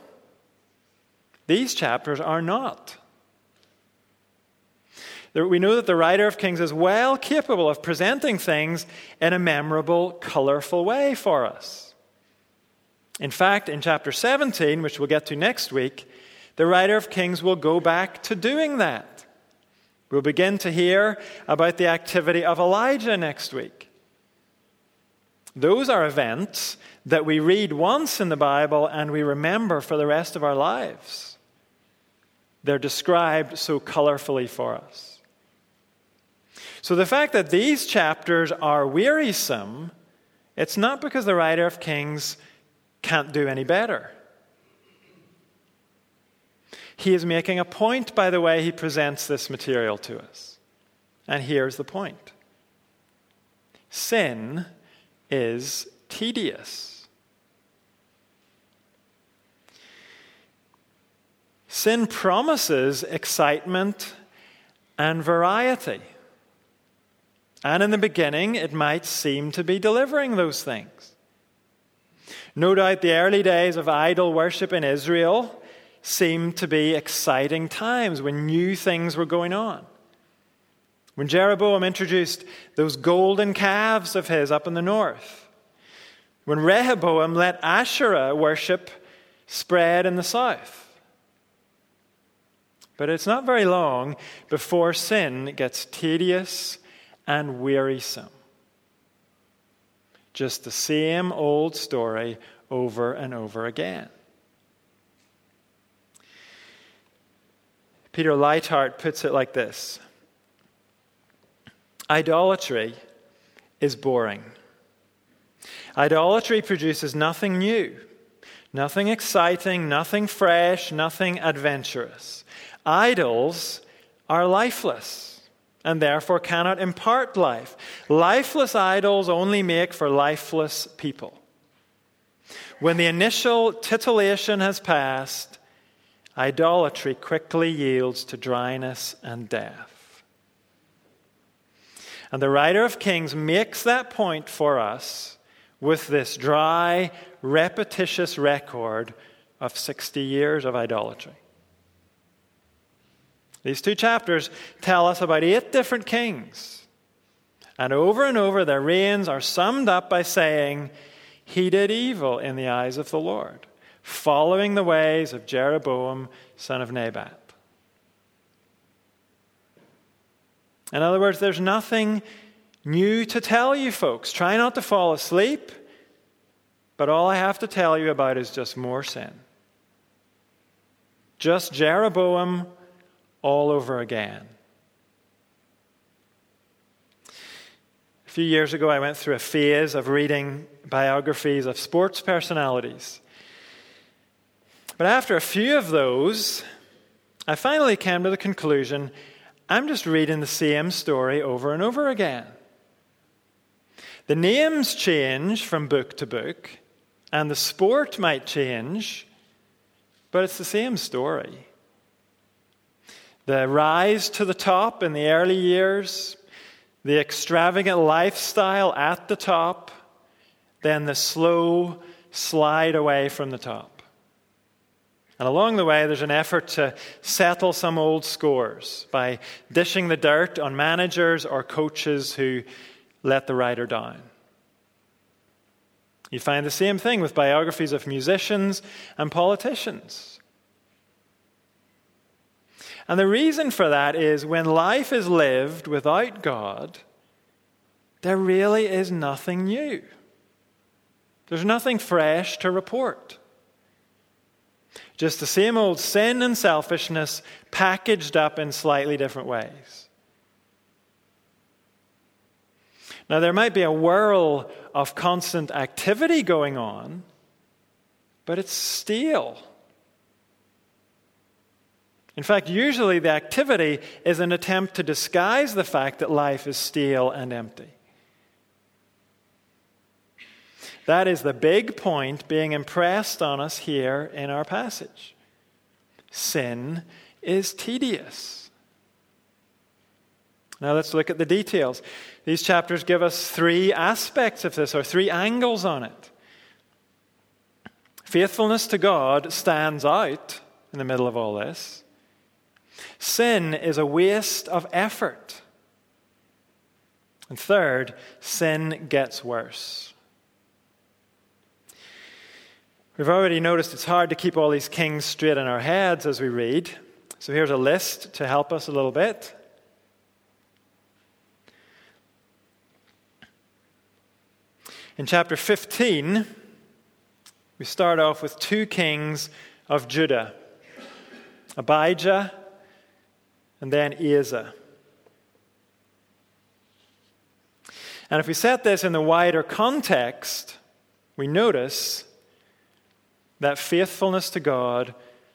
These 1.47 1.73
chapters 1.75 2.19
are 2.19 2.41
not. 2.41 2.97
We 5.33 5.59
know 5.59 5.75
that 5.75 5.85
the 5.85 5.97
writer 5.97 6.27
of 6.27 6.37
Kings 6.37 6.61
is 6.61 6.71
well 6.71 7.17
capable 7.17 7.69
of 7.69 7.83
presenting 7.83 8.37
things 8.37 8.85
in 9.21 9.33
a 9.33 9.39
memorable, 9.39 10.11
colorful 10.11 10.85
way 10.85 11.13
for 11.13 11.45
us. 11.45 11.93
In 13.19 13.31
fact, 13.31 13.69
in 13.69 13.81
chapter 13.81 14.11
17, 14.11 14.81
which 14.81 14.99
we'll 14.99 15.07
get 15.07 15.25
to 15.27 15.35
next 15.35 15.71
week, 15.71 16.09
the 16.55 16.65
writer 16.65 16.95
of 16.95 17.09
Kings 17.09 17.43
will 17.43 17.55
go 17.55 17.79
back 17.79 18.23
to 18.23 18.35
doing 18.35 18.77
that. 18.77 19.14
We'll 20.09 20.21
begin 20.21 20.57
to 20.59 20.71
hear 20.71 21.19
about 21.47 21.77
the 21.77 21.87
activity 21.87 22.45
of 22.45 22.59
Elijah 22.59 23.17
next 23.17 23.53
week. 23.53 23.89
Those 25.55 25.89
are 25.89 26.05
events 26.05 26.77
that 27.05 27.25
we 27.25 27.39
read 27.39 27.71
once 27.71 28.19
in 28.19 28.29
the 28.29 28.37
Bible 28.37 28.87
and 28.87 29.11
we 29.11 29.23
remember 29.23 29.81
for 29.81 29.95
the 29.97 30.05
rest 30.05 30.35
of 30.35 30.43
our 30.43 30.55
lives. 30.55 31.37
They're 32.63 32.77
described 32.79 33.57
so 33.57 33.79
colorfully 33.79 34.49
for 34.49 34.75
us. 34.75 35.21
So 36.81 36.95
the 36.95 37.05
fact 37.05 37.33
that 37.33 37.49
these 37.49 37.85
chapters 37.85 38.51
are 38.51 38.85
wearisome, 38.85 39.91
it's 40.55 40.77
not 40.77 41.01
because 41.01 41.25
the 41.25 41.35
writer 41.35 41.65
of 41.65 41.79
Kings 41.79 42.37
can't 43.01 43.31
do 43.31 43.47
any 43.47 43.63
better. 43.63 44.11
He 46.97 47.13
is 47.13 47.25
making 47.25 47.59
a 47.59 47.65
point 47.65 48.15
by 48.15 48.29
the 48.29 48.41
way 48.41 48.63
he 48.63 48.71
presents 48.71 49.27
this 49.27 49.49
material 49.49 49.97
to 49.99 50.19
us. 50.19 50.59
And 51.27 51.43
here's 51.43 51.77
the 51.77 51.83
point 51.83 52.31
sin 53.89 54.65
is 55.29 55.87
tedious. 56.09 57.07
Sin 61.67 62.07
promises 62.07 63.03
excitement 63.03 64.15
and 64.97 65.21
variety. 65.21 66.01
And 67.63 67.83
in 67.83 67.89
the 67.91 67.97
beginning, 67.97 68.55
it 68.55 68.71
might 68.71 69.05
seem 69.05 69.51
to 69.51 69.63
be 69.63 69.79
delivering 69.79 70.35
those 70.35 70.63
things. 70.63 71.15
No 72.55 72.75
doubt 72.75 73.01
the 73.01 73.13
early 73.13 73.43
days 73.43 73.75
of 73.75 73.89
idol 73.89 74.33
worship 74.33 74.71
in 74.71 74.83
Israel 74.83 75.61
seemed 76.05 76.55
to 76.55 76.67
be 76.67 76.93
exciting 76.93 77.67
times 77.67 78.21
when 78.21 78.45
new 78.45 78.75
things 78.75 79.17
were 79.17 79.25
going 79.25 79.51
on. 79.51 79.83
When 81.15 81.27
Jeroboam 81.27 81.83
introduced 81.83 82.43
those 82.75 82.95
golden 82.95 83.53
calves 83.55 84.15
of 84.15 84.27
his 84.27 84.51
up 84.51 84.67
in 84.67 84.75
the 84.75 84.81
north. 84.83 85.47
When 86.43 86.59
Rehoboam 86.59 87.33
let 87.33 87.59
Asherah 87.63 88.35
worship 88.35 88.91
spread 89.47 90.05
in 90.05 90.15
the 90.15 90.23
south. 90.23 90.83
But 92.97 93.09
it's 93.09 93.25
not 93.25 93.45
very 93.45 93.65
long 93.65 94.15
before 94.47 94.93
sin 94.93 95.53
gets 95.55 95.85
tedious 95.85 96.77
and 97.25 97.59
wearisome. 97.59 98.29
Just 100.33 100.65
the 100.65 100.71
same 100.71 101.31
old 101.31 101.75
story 101.75 102.37
over 102.69 103.13
and 103.13 103.33
over 103.33 103.65
again. 103.65 104.09
Peter 108.15 108.31
Leithart 108.31 108.97
puts 108.97 109.25
it 109.25 109.33
like 109.33 109.51
this 109.51 109.99
Idolatry 112.09 112.95
is 113.81 113.97
boring. 113.97 114.41
Idolatry 115.97 116.61
produces 116.61 117.13
nothing 117.13 117.59
new, 117.59 117.93
nothing 118.71 119.09
exciting, 119.09 119.89
nothing 119.89 120.27
fresh, 120.27 120.93
nothing 120.93 121.39
adventurous. 121.41 122.45
Idols 122.85 123.81
are 124.29 124.47
lifeless 124.47 125.41
and 125.83 126.01
therefore 126.01 126.39
cannot 126.39 126.79
impart 126.79 127.35
life. 127.35 127.75
Lifeless 128.07 128.75
idols 128.75 129.27
only 129.27 129.61
make 129.61 129.91
for 129.91 130.09
lifeless 130.09 130.87
people. 130.95 131.41
When 132.79 132.95
the 132.95 133.07
initial 133.07 133.73
titillation 133.73 134.61
has 134.61 134.79
passed, 134.79 135.59
idolatry 136.37 137.15
quickly 137.15 137.69
yields 137.69 138.23
to 138.25 138.37
dryness 138.37 139.15
and 139.23 139.47
death. 139.47 140.23
And 142.31 142.41
the 142.41 142.49
writer 142.49 142.83
of 142.83 142.99
Kings 142.99 143.35
makes 143.35 143.83
that 143.83 144.09
point 144.09 144.49
for 144.49 144.79
us 144.79 145.37
with 145.79 146.07
this 146.07 146.35
dry, 146.35 147.11
repetitious 147.41 148.37
record 148.37 149.13
of 149.59 149.77
60 149.77 150.19
years 150.19 150.65
of 150.65 150.75
idolatry. 150.75 151.35
These 153.63 153.81
two 153.81 153.95
chapters 153.95 154.49
tell 154.81 155.07
us 155.07 155.21
about 155.21 155.43
eight 155.43 155.71
different 155.71 156.05
kings. 156.05 156.85
And 157.77 157.91
over 157.91 158.23
and 158.25 158.37
over, 158.37 158.63
their 158.63 158.81
reigns 158.81 159.27
are 159.27 159.41
summed 159.41 159.89
up 159.89 160.09
by 160.09 160.21
saying, 160.21 160.91
He 161.43 161.69
did 161.69 161.91
evil 161.91 162.39
in 162.39 162.55
the 162.55 162.67
eyes 162.67 162.97
of 162.97 163.09
the 163.09 163.19
Lord, 163.19 163.65
following 164.05 164.75
the 164.75 164.83
ways 164.83 165.33
of 165.33 165.47
Jeroboam, 165.47 166.29
son 166.57 166.79
of 166.79 166.91
Nebat. 166.91 167.39
In 170.93 171.01
other 171.01 171.19
words, 171.19 171.39
there's 171.39 171.59
nothing 171.59 172.21
new 172.85 173.25
to 173.25 173.41
tell 173.41 173.75
you 173.75 173.91
folks. 173.91 174.31
Try 174.31 174.57
not 174.57 174.75
to 174.75 174.83
fall 174.83 175.13
asleep, 175.13 175.71
but 176.97 177.09
all 177.09 177.27
I 177.27 177.37
have 177.37 177.57
to 177.59 177.67
tell 177.67 177.97
you 177.97 178.11
about 178.11 178.37
is 178.37 178.51
just 178.51 178.77
more 178.77 179.01
sin. 179.01 179.33
Just 181.39 181.73
Jeroboam 181.73 182.67
all 183.41 183.71
over 183.71 184.01
again. 184.01 184.47
A 187.27 187.31
few 188.29 188.45
years 188.45 188.75
ago, 188.75 188.87
I 188.87 188.99
went 188.99 189.17
through 189.17 189.33
a 189.33 189.39
phase 189.39 189.95
of 189.95 190.09
reading 190.09 190.67
biographies 190.87 191.65
of 191.65 191.79
sports 191.79 192.21
personalities. 192.21 193.19
But 194.97 195.07
after 195.07 195.35
a 195.35 195.41
few 195.41 195.77
of 195.77 195.89
those, 195.89 196.63
I 197.47 197.55
finally 197.55 197.97
came 197.97 198.23
to 198.23 198.29
the 198.29 198.37
conclusion 198.37 199.11
I'm 199.67 199.87
just 199.87 200.05
reading 200.05 200.41
the 200.41 200.47
same 200.47 200.91
story 200.91 201.41
over 201.41 201.73
and 201.73 201.81
over 201.81 202.07
again. 202.09 202.45
The 204.27 204.35
names 204.35 204.95
change 204.95 205.65
from 205.65 205.87
book 205.87 206.15
to 206.17 206.27
book, 206.27 206.69
and 207.31 207.49
the 207.49 207.55
sport 207.55 208.19
might 208.19 208.45
change, 208.45 209.27
but 210.31 210.43
it's 210.43 210.57
the 210.57 210.65
same 210.65 210.97
story. 210.97 211.67
The 213.47 213.67
rise 213.67 214.29
to 214.31 214.45
the 214.45 214.53
top 214.53 215.03
in 215.03 215.13
the 215.13 215.27
early 215.27 215.57
years, 215.57 216.37
the 217.03 217.19
extravagant 217.19 217.99
lifestyle 217.99 218.93
at 218.95 219.27
the 219.27 219.35
top, 219.35 219.91
then 220.81 221.05
the 221.05 221.15
slow 221.15 222.01
slide 222.31 222.95
away 222.95 223.29
from 223.29 223.49
the 223.49 223.57
top. 223.57 223.94
And 225.37 225.47
along 225.47 225.75
the 225.75 225.85
way, 225.85 226.07
there's 226.07 226.21
an 226.21 226.31
effort 226.31 226.69
to 226.69 226.95
settle 227.21 227.73
some 227.73 227.97
old 227.97 228.23
scores 228.23 229.07
by 229.11 229.39
dishing 229.71 230.07
the 230.07 230.15
dirt 230.15 230.59
on 230.59 230.75
managers 230.75 231.45
or 231.45 231.61
coaches 231.61 232.35
who 232.35 232.63
let 233.21 233.47
the 233.47 233.55
rider 233.55 233.85
down. 233.85 234.21
You 236.31 236.39
find 236.39 236.65
the 236.65 236.71
same 236.71 236.97
thing 236.97 237.21
with 237.21 237.35
biographies 237.35 237.91
of 237.91 238.07
musicians 238.07 238.81
and 239.17 239.31
politicians. 239.31 240.39
And 243.07 243.19
the 243.19 243.27
reason 243.27 243.71
for 243.71 243.89
that 243.89 244.15
is 244.15 244.45
when 244.45 244.65
life 244.65 245.13
is 245.13 245.27
lived 245.27 245.85
without 245.85 246.41
God, 246.41 246.99
there 248.21 248.37
really 248.37 248.87
is 248.87 249.11
nothing 249.11 249.65
new. 249.65 250.01
There's 251.47 251.65
nothing 251.65 251.99
fresh 251.99 252.57
to 252.59 252.71
report. 252.71 253.37
Just 255.17 255.39
the 255.39 255.47
same 255.47 255.77
old 255.77 255.99
sin 255.99 256.41
and 256.41 256.57
selfishness 256.57 257.41
packaged 257.71 258.35
up 258.35 258.59
in 258.59 258.71
slightly 258.71 259.17
different 259.17 259.47
ways. 259.47 260.09
Now, 263.29 263.39
there 263.39 263.53
might 263.53 263.73
be 263.73 263.81
a 263.81 263.91
whirl 263.91 264.69
of 264.93 265.15
constant 265.15 265.71
activity 265.71 266.43
going 266.43 266.77
on, 266.77 267.23
but 268.45 268.59
it's 268.59 268.73
stale. 268.73 269.57
In 272.37 272.43
fact, 272.43 272.69
usually 272.69 273.19
the 273.19 273.29
activity 273.29 273.99
is 274.25 274.39
an 274.39 274.51
attempt 274.51 274.95
to 274.95 275.03
disguise 275.03 275.73
the 275.73 275.83
fact 275.83 276.19
that 276.19 276.29
life 276.29 276.67
is 276.67 276.77
stale 276.77 277.31
and 277.31 277.51
empty. 277.51 277.94
That 281.05 281.27
is 281.27 281.41
the 281.43 281.53
big 281.53 281.95
point 281.95 282.47
being 282.47 282.71
impressed 282.71 283.41
on 283.41 283.59
us 283.59 283.79
here 283.79 284.31
in 284.33 284.49
our 284.49 284.65
passage. 284.65 285.35
Sin 286.31 287.03
is 287.41 287.73
tedious. 287.73 288.71
Now 290.81 290.93
let's 290.93 291.13
look 291.13 291.29
at 291.29 291.37
the 291.37 291.45
details. 291.45 292.01
These 292.43 292.63
chapters 292.63 293.03
give 293.03 293.21
us 293.21 293.49
three 293.49 293.93
aspects 293.93 294.65
of 294.65 294.75
this, 294.75 294.93
or 294.93 295.03
three 295.03 295.29
angles 295.29 295.85
on 295.85 296.03
it. 296.03 296.31
Faithfulness 298.23 298.87
to 298.87 298.97
God 298.97 299.53
stands 299.53 300.03
out 300.03 300.59
in 300.91 300.99
the 300.99 301.05
middle 301.05 301.27
of 301.27 301.37
all 301.37 301.53
this. 301.55 302.03
Sin 303.19 303.73
is 303.73 303.97
a 303.97 304.05
waste 304.05 304.67
of 304.67 304.87
effort. 304.91 305.61
And 307.47 307.59
third, 307.59 308.15
sin 308.39 309.05
gets 309.07 309.43
worse. 309.43 310.14
We've 313.17 313.29
already 313.29 313.61
noticed 313.61 313.93
it's 313.93 314.03
hard 314.03 314.29
to 314.31 314.35
keep 314.35 314.57
all 314.57 314.69
these 314.69 314.89
kings 314.89 315.23
straight 315.23 315.57
in 315.57 315.67
our 315.67 315.79
heads 315.79 316.25
as 316.25 316.41
we 316.41 316.49
read. 316.49 316.89
So 317.39 317.53
here's 317.53 317.69
a 317.69 317.77
list 317.77 318.33
to 318.33 318.45
help 318.45 318.73
us 318.73 318.89
a 318.89 318.91
little 318.91 319.13
bit. 319.13 319.55
In 325.17 325.25
chapter 325.25 325.55
15, 325.55 326.45
we 327.77 327.85
start 327.85 328.19
off 328.19 328.43
with 328.43 328.59
two 328.59 328.85
kings 328.85 329.49
of 329.87 330.09
Judah 330.09 330.53
Abijah 331.77 332.51
and 333.79 333.93
then 333.93 334.13
Asa. 334.13 334.73
And 338.29 338.41
if 338.41 338.47
we 338.47 338.53
set 338.53 338.83
this 338.83 339.05
in 339.05 339.13
the 339.13 339.21
wider 339.21 339.63
context, 339.63 340.75
we 341.37 341.47
notice 341.47 342.24
that 343.59 343.77
faithfulness 343.77 344.49
to 344.51 344.59
God 344.59 345.13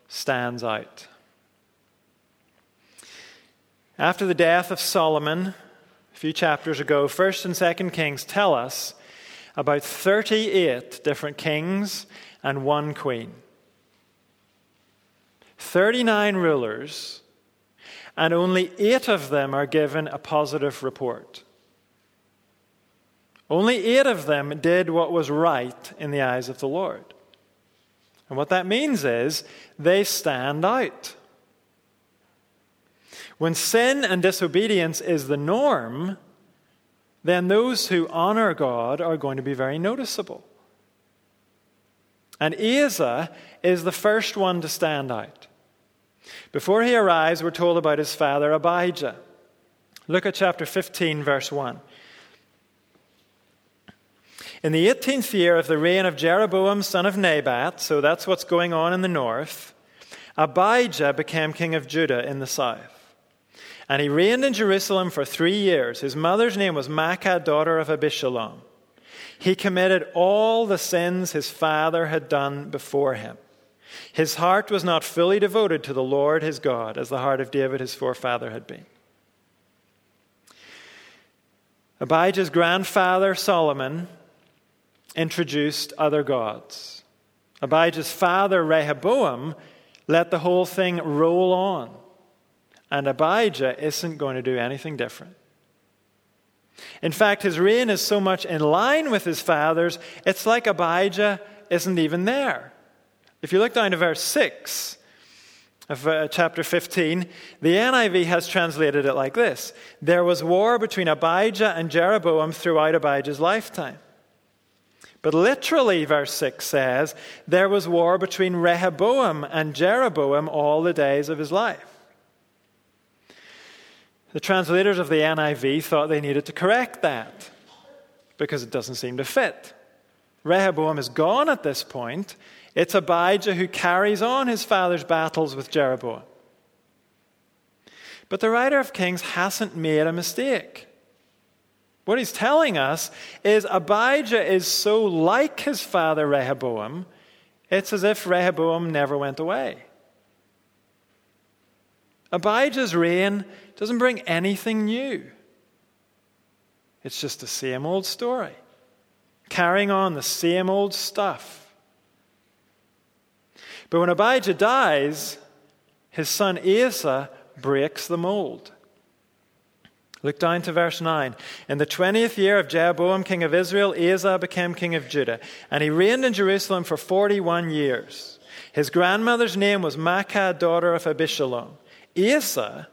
stands 0.09 0.65
out. 0.65 1.07
After 3.99 4.25
the 4.25 4.35
death 4.35 4.71
of 4.71 4.81
Solomon, 4.81 5.49
a 5.49 6.17
few 6.17 6.33
chapters 6.33 6.81
ago, 6.81 7.07
1st 7.07 7.45
and 7.45 7.55
2nd 7.55 7.93
Kings 7.93 8.25
tell 8.25 8.55
us 8.55 8.95
about 9.57 9.83
38 9.83 11.05
different 11.05 11.37
kings 11.37 12.07
and 12.43 12.65
one 12.65 12.95
queen. 12.95 13.33
39 15.59 16.37
rulers, 16.37 17.21
and 18.17 18.33
only 18.33 18.73
eight 18.79 19.09
of 19.09 19.29
them 19.29 19.55
are 19.55 19.67
given 19.67 20.09
a 20.09 20.19
positive 20.19 20.83
report. 20.83 21.45
Only 23.51 23.85
eight 23.85 24.07
of 24.07 24.27
them 24.27 24.59
did 24.61 24.89
what 24.89 25.13
was 25.13 25.29
right 25.29 25.93
in 25.99 26.11
the 26.11 26.23
eyes 26.23 26.49
of 26.49 26.59
the 26.59 26.69
Lord. 26.69 27.05
And 28.31 28.39
what 28.39 28.49
that 28.49 28.65
means 28.65 29.05
is 29.05 29.45
they 29.79 30.05
stand 30.05 30.65
out. 30.65 31.15
When 33.39 33.55
sin 33.55 34.05
and 34.05 34.23
disobedience 34.23 35.01
is 35.01 35.27
the 35.27 35.37
norm, 35.37 36.17
then 37.25 37.49
those 37.49 37.89
who 37.89 38.09
honor 38.09 38.55
God 38.55 39.01
are 39.01 39.17
going 39.17 39.37
to 39.37 39.43
be 39.43 39.53
very 39.53 39.79
noticeable. 39.79 40.45
And 42.39 42.55
Asa 42.55 43.31
is 43.63 43.85
the 43.85 43.93
first 43.93 44.37
one 44.37 44.61
to 44.63 44.69
stand 44.69 45.11
out. 45.11 45.47
Before 46.53 46.83
he 46.83 46.95
arrives, 46.95 47.43
we're 47.43 47.51
told 47.51 47.77
about 47.77 47.99
his 47.99 48.15
father 48.15 48.53
Abijah. 48.53 49.17
Look 50.07 50.25
at 50.25 50.35
chapter 50.35 50.65
15, 50.65 51.23
verse 51.23 51.51
1. 51.53 51.81
In 54.63 54.73
the 54.73 54.89
18th 54.89 55.33
year 55.33 55.57
of 55.57 55.69
the 55.69 55.79
reign 55.79 56.05
of 56.05 56.17
Jeroboam, 56.17 56.83
son 56.83 57.07
of 57.07 57.17
Nebat, 57.17 57.81
so 57.81 58.03
that's 58.03 58.27
what's 58.27 58.45
going 58.45 58.75
on 58.75 58.93
in 58.93 59.01
the 59.01 59.09
north, 59.09 59.73
Abijah 60.37 61.15
became 61.15 61.55
king 61.55 61.75
of 61.75 61.87
Judah 61.87 62.29
in 62.29 62.41
the 62.41 62.47
south. 62.47 63.15
And 63.89 64.03
he 64.03 64.09
reigned 64.09 64.45
in 64.45 64.53
Jerusalem 64.53 65.11
for 65.11 65.25
three 65.25 65.57
years. 65.57 66.01
His 66.01 66.15
mother's 66.15 66.59
name 66.59 66.75
was 66.75 66.89
Maacah, 66.89 67.43
daughter 67.43 67.79
of 67.79 67.89
Abishalom. 67.89 68.59
He 69.39 69.55
committed 69.55 70.07
all 70.15 70.67
the 70.67 70.79
sins 70.79 71.33
his 71.33 71.49
father 71.49 72.07
had 72.07 72.29
done 72.29 72.69
before 72.69 73.15
him. 73.15 73.39
His 74.13 74.35
heart 74.35 74.71
was 74.71 74.85
not 74.85 75.03
fully 75.03 75.41
devoted 75.41 75.83
to 75.85 75.95
the 75.95 76.03
Lord 76.03 76.43
his 76.43 76.59
God, 76.59 76.99
as 76.99 77.09
the 77.09 77.19
heart 77.19 77.41
of 77.41 77.51
David 77.51 77.81
his 77.81 77.95
forefather 77.95 78.51
had 78.51 78.67
been. 78.67 78.85
Abijah's 81.99 82.51
grandfather, 82.51 83.35
Solomon, 83.35 84.07
introduced 85.15 85.93
other 85.99 86.23
gods. 86.23 87.05
Abijah's 87.63 88.13
father, 88.13 88.65
Rehoboam, 88.65 89.55
let 90.07 90.31
the 90.31 90.39
whole 90.41 90.67
thing 90.67 90.97
roll 90.97 91.53
on. 91.53 91.95
And 92.91 93.07
Abijah 93.07 93.83
isn't 93.85 94.17
going 94.17 94.37
to 94.37 94.43
do 94.43 94.59
anything 94.59 94.97
different. 94.97 95.37
In 97.03 97.13
fact, 97.13 97.43
his 97.43 97.59
reign 97.59 97.91
is 97.91 98.01
so 98.01 98.21
much 98.21 98.45
in 98.45 98.61
line 98.61 99.11
with 99.11 99.25
his 99.25 99.41
father's, 99.41 99.99
it's 100.27 100.47
like 100.47 100.67
Abijah 100.67 101.41
isn't 101.69 101.99
even 101.99 102.25
there. 102.25 102.73
If 103.43 103.53
you 103.53 103.59
look 103.59 103.75
down 103.75 103.91
to 103.93 103.97
verse 103.97 104.21
6 104.21 104.99
of 105.89 106.07
uh, 106.07 106.29
chapter 106.29 106.63
15, 106.63 107.27
the 107.61 107.75
NIV 107.75 108.25
has 108.25 108.49
translated 108.49 109.07
it 109.07 109.15
like 109.15 109.35
this 109.35 109.73
There 110.03 110.25
was 110.25 110.43
war 110.43 110.79
between 110.79 111.09
Abijah 111.09 111.75
and 111.77 111.91
Jeroboam 111.91 112.53
throughout 112.53 112.95
Abijah's 112.95 113.41
lifetime. 113.41 113.99
But 115.23 115.35
literally, 115.35 116.05
verse 116.05 116.33
6 116.33 116.65
says, 116.65 117.15
there 117.47 117.69
was 117.69 117.87
war 117.87 118.17
between 118.17 118.57
Rehoboam 118.57 119.45
and 119.45 119.75
Jeroboam 119.75 120.49
all 120.49 120.83
the 120.83 120.95
days 120.95 121.29
of 121.29 121.39
his 121.39 121.53
life. 121.53 121.85
The 124.33 124.41
translators 124.41 124.99
of 124.99 125.09
the 125.09 125.17
NIV 125.17 125.85
thought 125.85 126.09
they 126.09 126.21
needed 126.21 126.47
to 126.47 126.53
correct 126.53 127.03
that 127.03 127.51
because 128.39 128.63
it 128.63 128.71
doesn't 128.71 128.95
seem 128.95 129.17
to 129.19 129.25
fit. 129.25 129.75
Rehoboam 130.45 130.99
is 130.99 131.09
gone 131.09 131.51
at 131.51 131.63
this 131.63 131.85
point. 131.85 132.37
It's 132.75 132.95
Abijah 132.95 133.55
who 133.55 133.69
carries 133.69 134.23
on 134.23 134.47
his 134.47 134.65
father's 134.65 135.05
battles 135.05 135.55
with 135.55 135.71
Jeroboam. 135.71 136.23
But 138.31 138.41
the 138.41 138.49
writer 138.49 138.79
of 138.79 138.93
Kings 138.93 139.21
hasn't 139.21 139.77
made 139.77 140.07
a 140.07 140.13
mistake. 140.13 140.87
What 142.11 142.19
he's 142.19 142.33
telling 142.33 142.77
us 142.77 143.13
is 143.45 143.65
Abijah 143.71 144.45
is 144.45 144.67
so 144.67 145.05
like 145.05 145.61
his 145.61 145.81
father 145.81 146.27
Rehoboam, 146.27 147.07
it's 147.71 147.93
as 147.93 148.03
if 148.03 148.27
Rehoboam 148.27 148.91
never 148.91 149.17
went 149.17 149.39
away. 149.39 149.85
Abijah's 152.33 152.97
reign 152.97 153.45
doesn't 153.77 153.99
bring 153.99 154.23
anything 154.23 154.87
new. 154.87 155.31
It's 157.05 157.21
just 157.21 157.39
the 157.39 157.47
same 157.47 157.87
old 157.87 158.05
story, 158.07 158.57
carrying 159.49 159.93
on 159.93 160.15
the 160.15 160.21
same 160.21 160.69
old 160.69 160.93
stuff. 160.93 161.73
But 163.89 164.01
when 164.01 164.09
Abijah 164.09 164.55
dies, 164.55 165.39
his 166.11 166.29
son 166.29 166.59
Asa 166.59 167.31
breaks 167.57 168.09
the 168.09 168.19
mold. 168.19 168.73
Look 170.23 170.39
down 170.39 170.63
to 170.63 170.73
verse 170.73 171.01
9. 171.01 171.35
In 171.69 171.79
the 171.79 171.87
20th 171.87 172.37
year 172.37 172.59
of 172.59 172.69
Jeroboam, 172.69 173.25
king 173.25 173.43
of 173.43 173.55
Israel, 173.55 173.95
Asa 173.99 174.39
became 174.39 174.75
king 174.75 174.95
of 174.95 175.09
Judah, 175.09 175.41
and 175.71 175.83
he 175.83 175.89
reigned 175.89 176.25
in 176.25 176.35
Jerusalem 176.35 176.85
for 176.85 176.97
41 176.97 177.71
years. 177.71 178.39
His 178.73 178.91
grandmother's 178.91 179.57
name 179.57 179.81
was 179.81 179.97
Maacah, 179.97 180.59
daughter 180.59 180.95
of 180.95 181.05
Abishalom. 181.05 181.71
Asa 182.19 182.89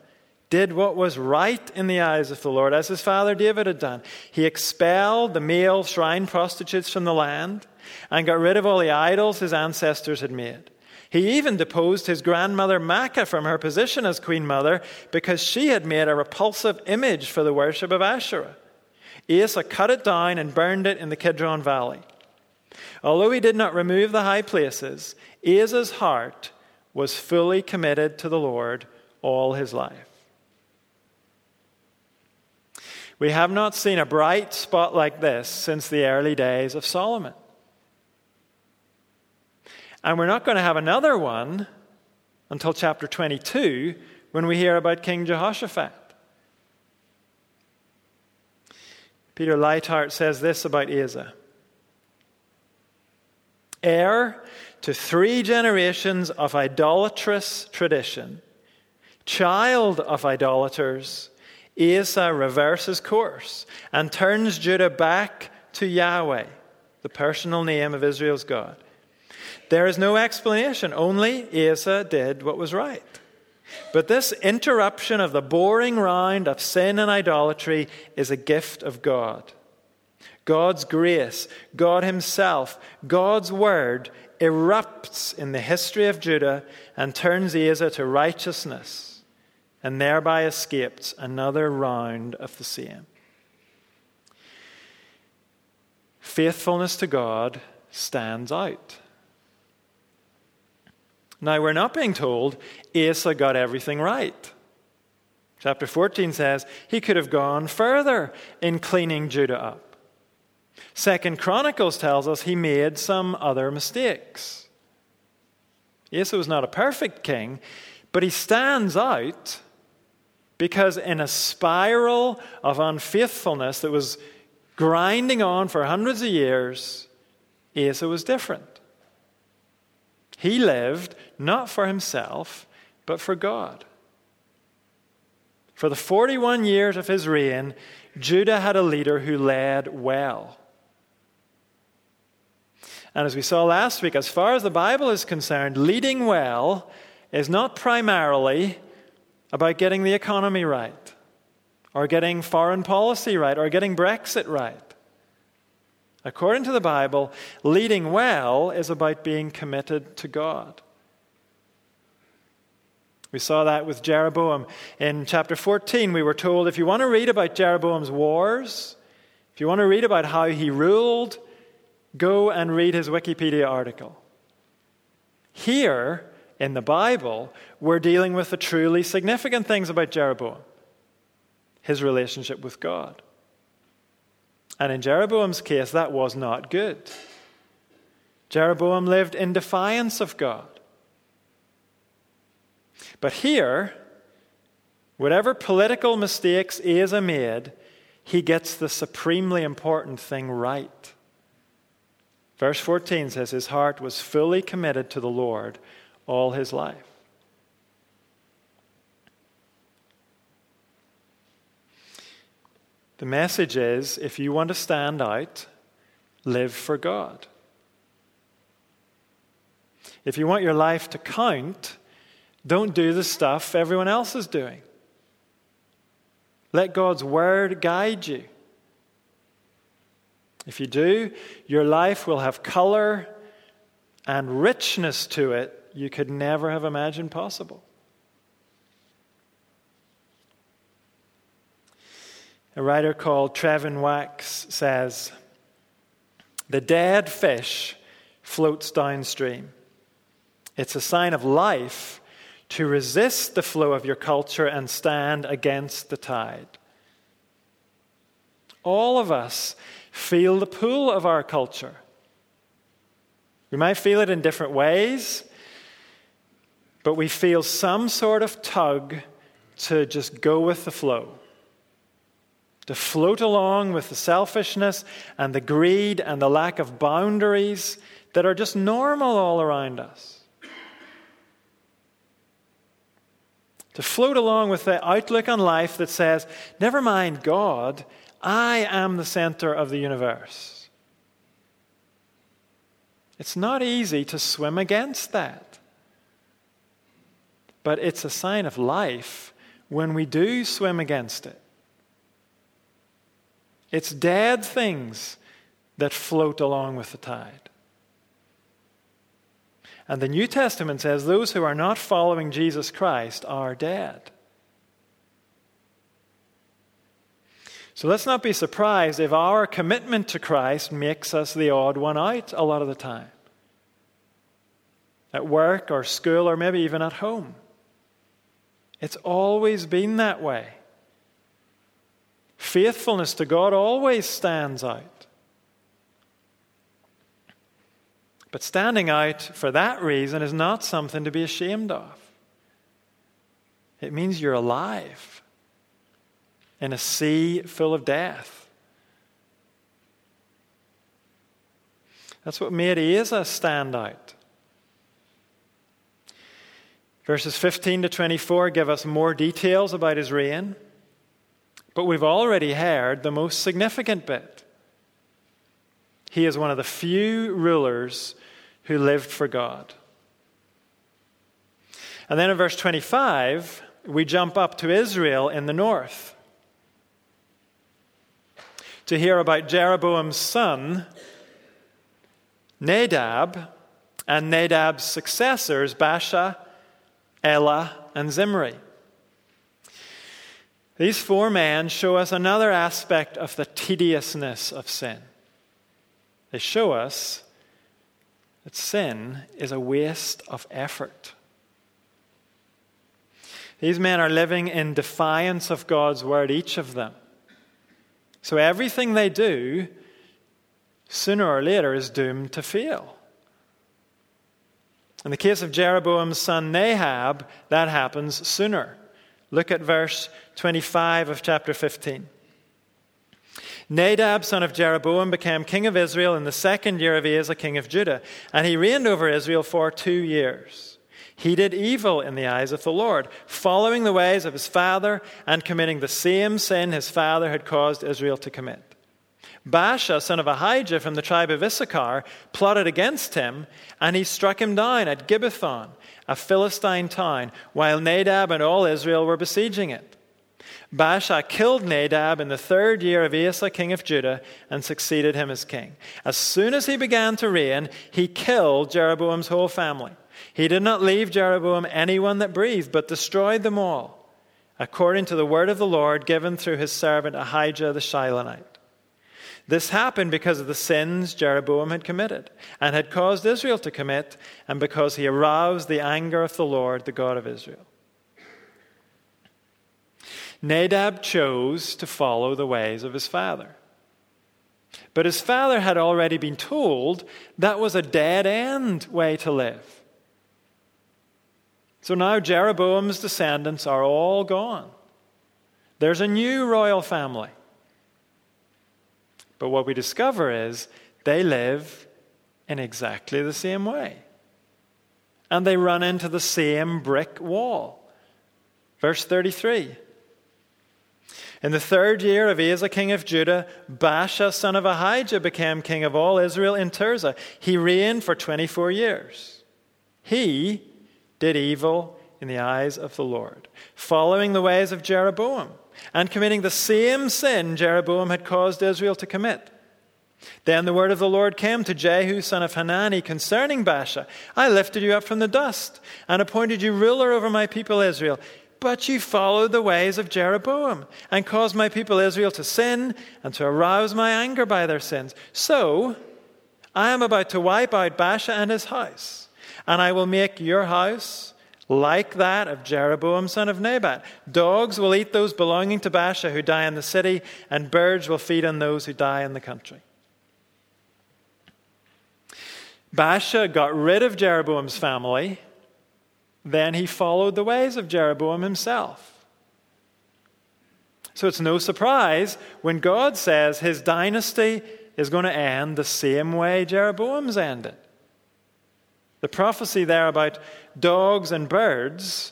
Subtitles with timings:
[0.49, 3.79] did what was right in the eyes of the Lord, as his father David had
[3.79, 4.01] done.
[4.31, 7.67] He expelled the male shrine prostitutes from the land
[8.09, 10.71] and got rid of all the idols his ancestors had made.
[11.09, 15.85] He even deposed his grandmother Maacah from her position as queen mother because she had
[15.85, 18.55] made a repulsive image for the worship of Asherah.
[19.29, 22.01] Asa cut it down and burned it in the Kidron Valley.
[23.03, 25.15] Although he did not remove the high places,
[25.45, 26.51] Asa's heart
[26.93, 28.85] was fully committed to the Lord
[29.21, 30.07] all his life.
[33.19, 37.33] We have not seen a bright spot like this since the early days of Solomon.
[40.07, 41.67] And we're not going to have another one
[42.49, 43.93] until chapter 22
[44.31, 45.91] when we hear about King Jehoshaphat.
[49.35, 51.33] Peter Leithart says this about Asa
[53.83, 54.41] Heir
[54.79, 58.41] to three generations of idolatrous tradition,
[59.25, 61.31] child of idolaters,
[61.77, 66.45] Asa reverses course and turns Judah back to Yahweh,
[67.01, 68.77] the personal name of Israel's God.
[69.69, 73.03] There is no explanation, only Asa did what was right.
[73.93, 79.01] But this interruption of the boring round of sin and idolatry is a gift of
[79.01, 79.51] God.
[80.45, 86.63] God's grace, God Himself, God's Word erupts in the history of Judah
[86.95, 89.23] and turns Asa to righteousness
[89.83, 93.05] and thereby escapes another round of the same.
[96.19, 98.97] Faithfulness to God stands out.
[101.39, 102.57] Now, we're not being told
[102.95, 104.53] Asa got everything right.
[105.59, 109.95] Chapter 14 says he could have gone further in cleaning Judah up.
[110.93, 114.67] Second Chronicles tells us he made some other mistakes.
[116.13, 117.59] Asa was not a perfect king,
[118.11, 119.59] but he stands out
[120.57, 124.17] Because in a spiral of unfaithfulness that was
[124.75, 127.07] grinding on for hundreds of years,
[127.75, 128.76] Asa was different.
[130.37, 132.67] He lived not for himself,
[133.07, 133.85] but for God.
[135.73, 137.73] For the 41 years of his reign,
[138.19, 140.59] Judah had a leader who led well.
[143.15, 146.91] And as we saw last week, as far as the Bible is concerned, leading well
[147.31, 148.77] is not primarily
[149.51, 151.15] about getting the economy right,
[151.95, 154.86] or getting foreign policy right, or getting Brexit right.
[156.25, 157.31] According to the Bible,
[157.63, 160.81] leading well is about being committed to God.
[163.31, 164.67] We saw that with Jeroboam.
[164.99, 168.95] In chapter 14, we were told if you want to read about Jeroboam's wars,
[169.53, 171.37] if you want to read about how he ruled,
[172.15, 174.21] go and read his Wikipedia article.
[175.51, 180.57] Here, in the Bible, we're dealing with the truly significant things about Jeroboam
[181.87, 183.21] his relationship with God.
[184.79, 187.09] And in Jeroboam's case, that was not good.
[188.49, 190.67] Jeroboam lived in defiance of God.
[193.19, 193.93] But here,
[195.17, 197.73] whatever political mistakes Asa made,
[198.23, 201.13] he gets the supremely important thing right.
[202.57, 205.79] Verse 14 says his heart was fully committed to the Lord
[206.25, 207.05] all his life.
[213.17, 215.65] The message is if you want to stand out,
[216.45, 217.47] live for God.
[220.23, 221.97] If you want your life to count,
[222.65, 224.81] don't do the stuff everyone else is doing.
[226.73, 228.43] Let God's word guide you.
[230.65, 231.31] If you do,
[231.65, 233.27] your life will have color
[234.27, 237.83] and richness to it you could never have imagined possible.
[242.77, 245.31] A writer called Trevin Wax says
[246.69, 247.95] The dead fish
[248.43, 249.71] floats downstream.
[250.77, 252.21] It's a sign of life
[252.69, 256.77] to resist the flow of your culture and stand against the tide.
[258.83, 259.75] All of us
[260.11, 261.95] feel the pull of our culture.
[263.71, 265.43] We might feel it in different ways,
[267.01, 269.15] but we feel some sort of tug
[269.77, 271.39] to just go with the flow,
[272.87, 275.05] to float along with the selfishness
[275.37, 277.97] and the greed and the lack of boundaries
[278.33, 280.41] that are just normal all around us.
[283.93, 286.45] To float along with the outlook on life that says,
[286.79, 288.05] never mind God,
[288.41, 290.89] I am the center of the universe.
[293.39, 295.67] It's not easy to swim against that
[297.87, 299.53] but it's a sign of life
[299.87, 301.57] when we do swim against it.
[303.91, 305.37] It's dead things
[305.97, 307.69] that float along with the tide.
[310.07, 314.31] And the New Testament says those who are not following Jesus Christ are dead.
[317.93, 322.17] So let's not be surprised if our commitment to Christ makes us the odd one
[322.17, 323.31] out a lot of the time.
[325.33, 327.55] At work or school or maybe even at home.
[329.01, 330.67] It's always been that way.
[332.57, 335.25] Faithfulness to God always stands out.
[338.51, 342.17] But standing out for that reason is not something to be ashamed of.
[344.01, 345.41] It means you're alive
[346.79, 348.67] in a sea full of death.
[352.43, 354.33] That's what made Asa stand out.
[357.25, 360.77] Verses 15 to 24 give us more details about his reign,
[361.97, 364.63] but we've already heard the most significant bit.
[366.29, 368.35] He is one of the few rulers
[368.83, 369.95] who lived for God.
[372.29, 376.35] And then in verse 25, we jump up to Israel in the north
[379.07, 381.07] to hear about Jeroboam's son,
[382.79, 383.69] Nadab,
[384.27, 386.57] and Nadab's successors, Baasha
[387.43, 388.75] Elah, and Zimri.
[390.97, 395.19] These four men show us another aspect of the tediousness of sin.
[396.51, 397.43] They show us
[398.63, 401.33] that sin is a waste of effort.
[403.79, 407.13] These men are living in defiance of God's word, each of them.
[408.41, 409.87] So everything they do,
[411.09, 413.15] sooner or later, is doomed to fail.
[415.23, 418.97] In the case of Jeroboam's son Nadab, that happens sooner.
[419.51, 422.27] Look at verse 25 of chapter 15.
[423.89, 427.77] Nadab, son of Jeroboam, became king of Israel in the second year of Asa, king
[427.77, 430.97] of Judah, and he reigned over Israel for two years.
[431.35, 435.21] He did evil in the eyes of the Lord, following the ways of his father
[435.45, 438.95] and committing the same sin his father had caused Israel to commit.
[439.67, 443.67] Baasha, son of Ahijah from the tribe of Issachar, plotted against him,
[444.01, 445.89] and he struck him down at Gibbethon,
[446.27, 450.15] a Philistine town, while Nadab and all Israel were besieging it.
[450.93, 455.49] Baasha killed Nadab in the third year of Asa, king of Judah, and succeeded him
[455.49, 455.95] as king.
[456.23, 460.13] As soon as he began to reign, he killed Jeroboam's whole family.
[460.53, 464.29] He did not leave Jeroboam anyone that breathed, but destroyed them all,
[464.79, 468.76] according to the word of the Lord given through his servant Ahijah the Shilonite.
[469.67, 474.37] This happened because of the sins Jeroboam had committed and had caused Israel to commit,
[474.67, 477.85] and because he aroused the anger of the Lord, the God of Israel.
[480.61, 483.75] Nadab chose to follow the ways of his father.
[485.13, 487.25] But his father had already been told
[487.57, 490.01] that was a dead end way to live.
[492.01, 494.89] So now Jeroboam's descendants are all gone.
[495.99, 497.49] There's a new royal family.
[499.59, 500.87] But what we discover is
[501.23, 502.07] they live
[502.67, 504.17] in exactly the same way.
[505.49, 508.09] And they run into the same brick wall.
[508.99, 509.95] Verse 33.
[511.63, 516.03] In the third year of Asa, king of Judah, Baasha, son of Ahijah, became king
[516.03, 517.35] of all Israel in Tirzah.
[517.59, 519.63] He reigned for 24 years.
[520.21, 520.83] He
[521.39, 525.71] did evil in the eyes of the Lord, following the ways of Jeroboam
[526.13, 529.69] and committing the same sin Jeroboam had caused Israel to commit.
[530.65, 534.27] Then the word of the Lord came to Jehu, son of Hanani, concerning Baasha.
[534.55, 538.39] I lifted you up from the dust and appointed you ruler over my people Israel.
[538.79, 543.53] But you followed the ways of Jeroboam and caused my people Israel to sin and
[543.55, 545.33] to arouse my anger by their sins.
[545.51, 546.15] So
[546.93, 549.49] I am about to wipe out Baasha and his house,
[549.87, 551.53] and I will make your house
[551.89, 554.23] like that of Jeroboam son of Nebat.
[554.49, 558.37] Dogs will eat those belonging to Baasha who die in the city, and birds will
[558.37, 560.01] feed on those who die in the country.
[563.15, 565.59] Baasha got rid of Jeroboam's family
[566.71, 569.45] then he followed the ways of Jeroboam himself.
[571.33, 574.81] So it's no surprise when God says his dynasty
[575.15, 577.95] is going to end the same way Jeroboam's ended.
[579.47, 580.59] The prophecy there about
[580.99, 582.51] dogs and birds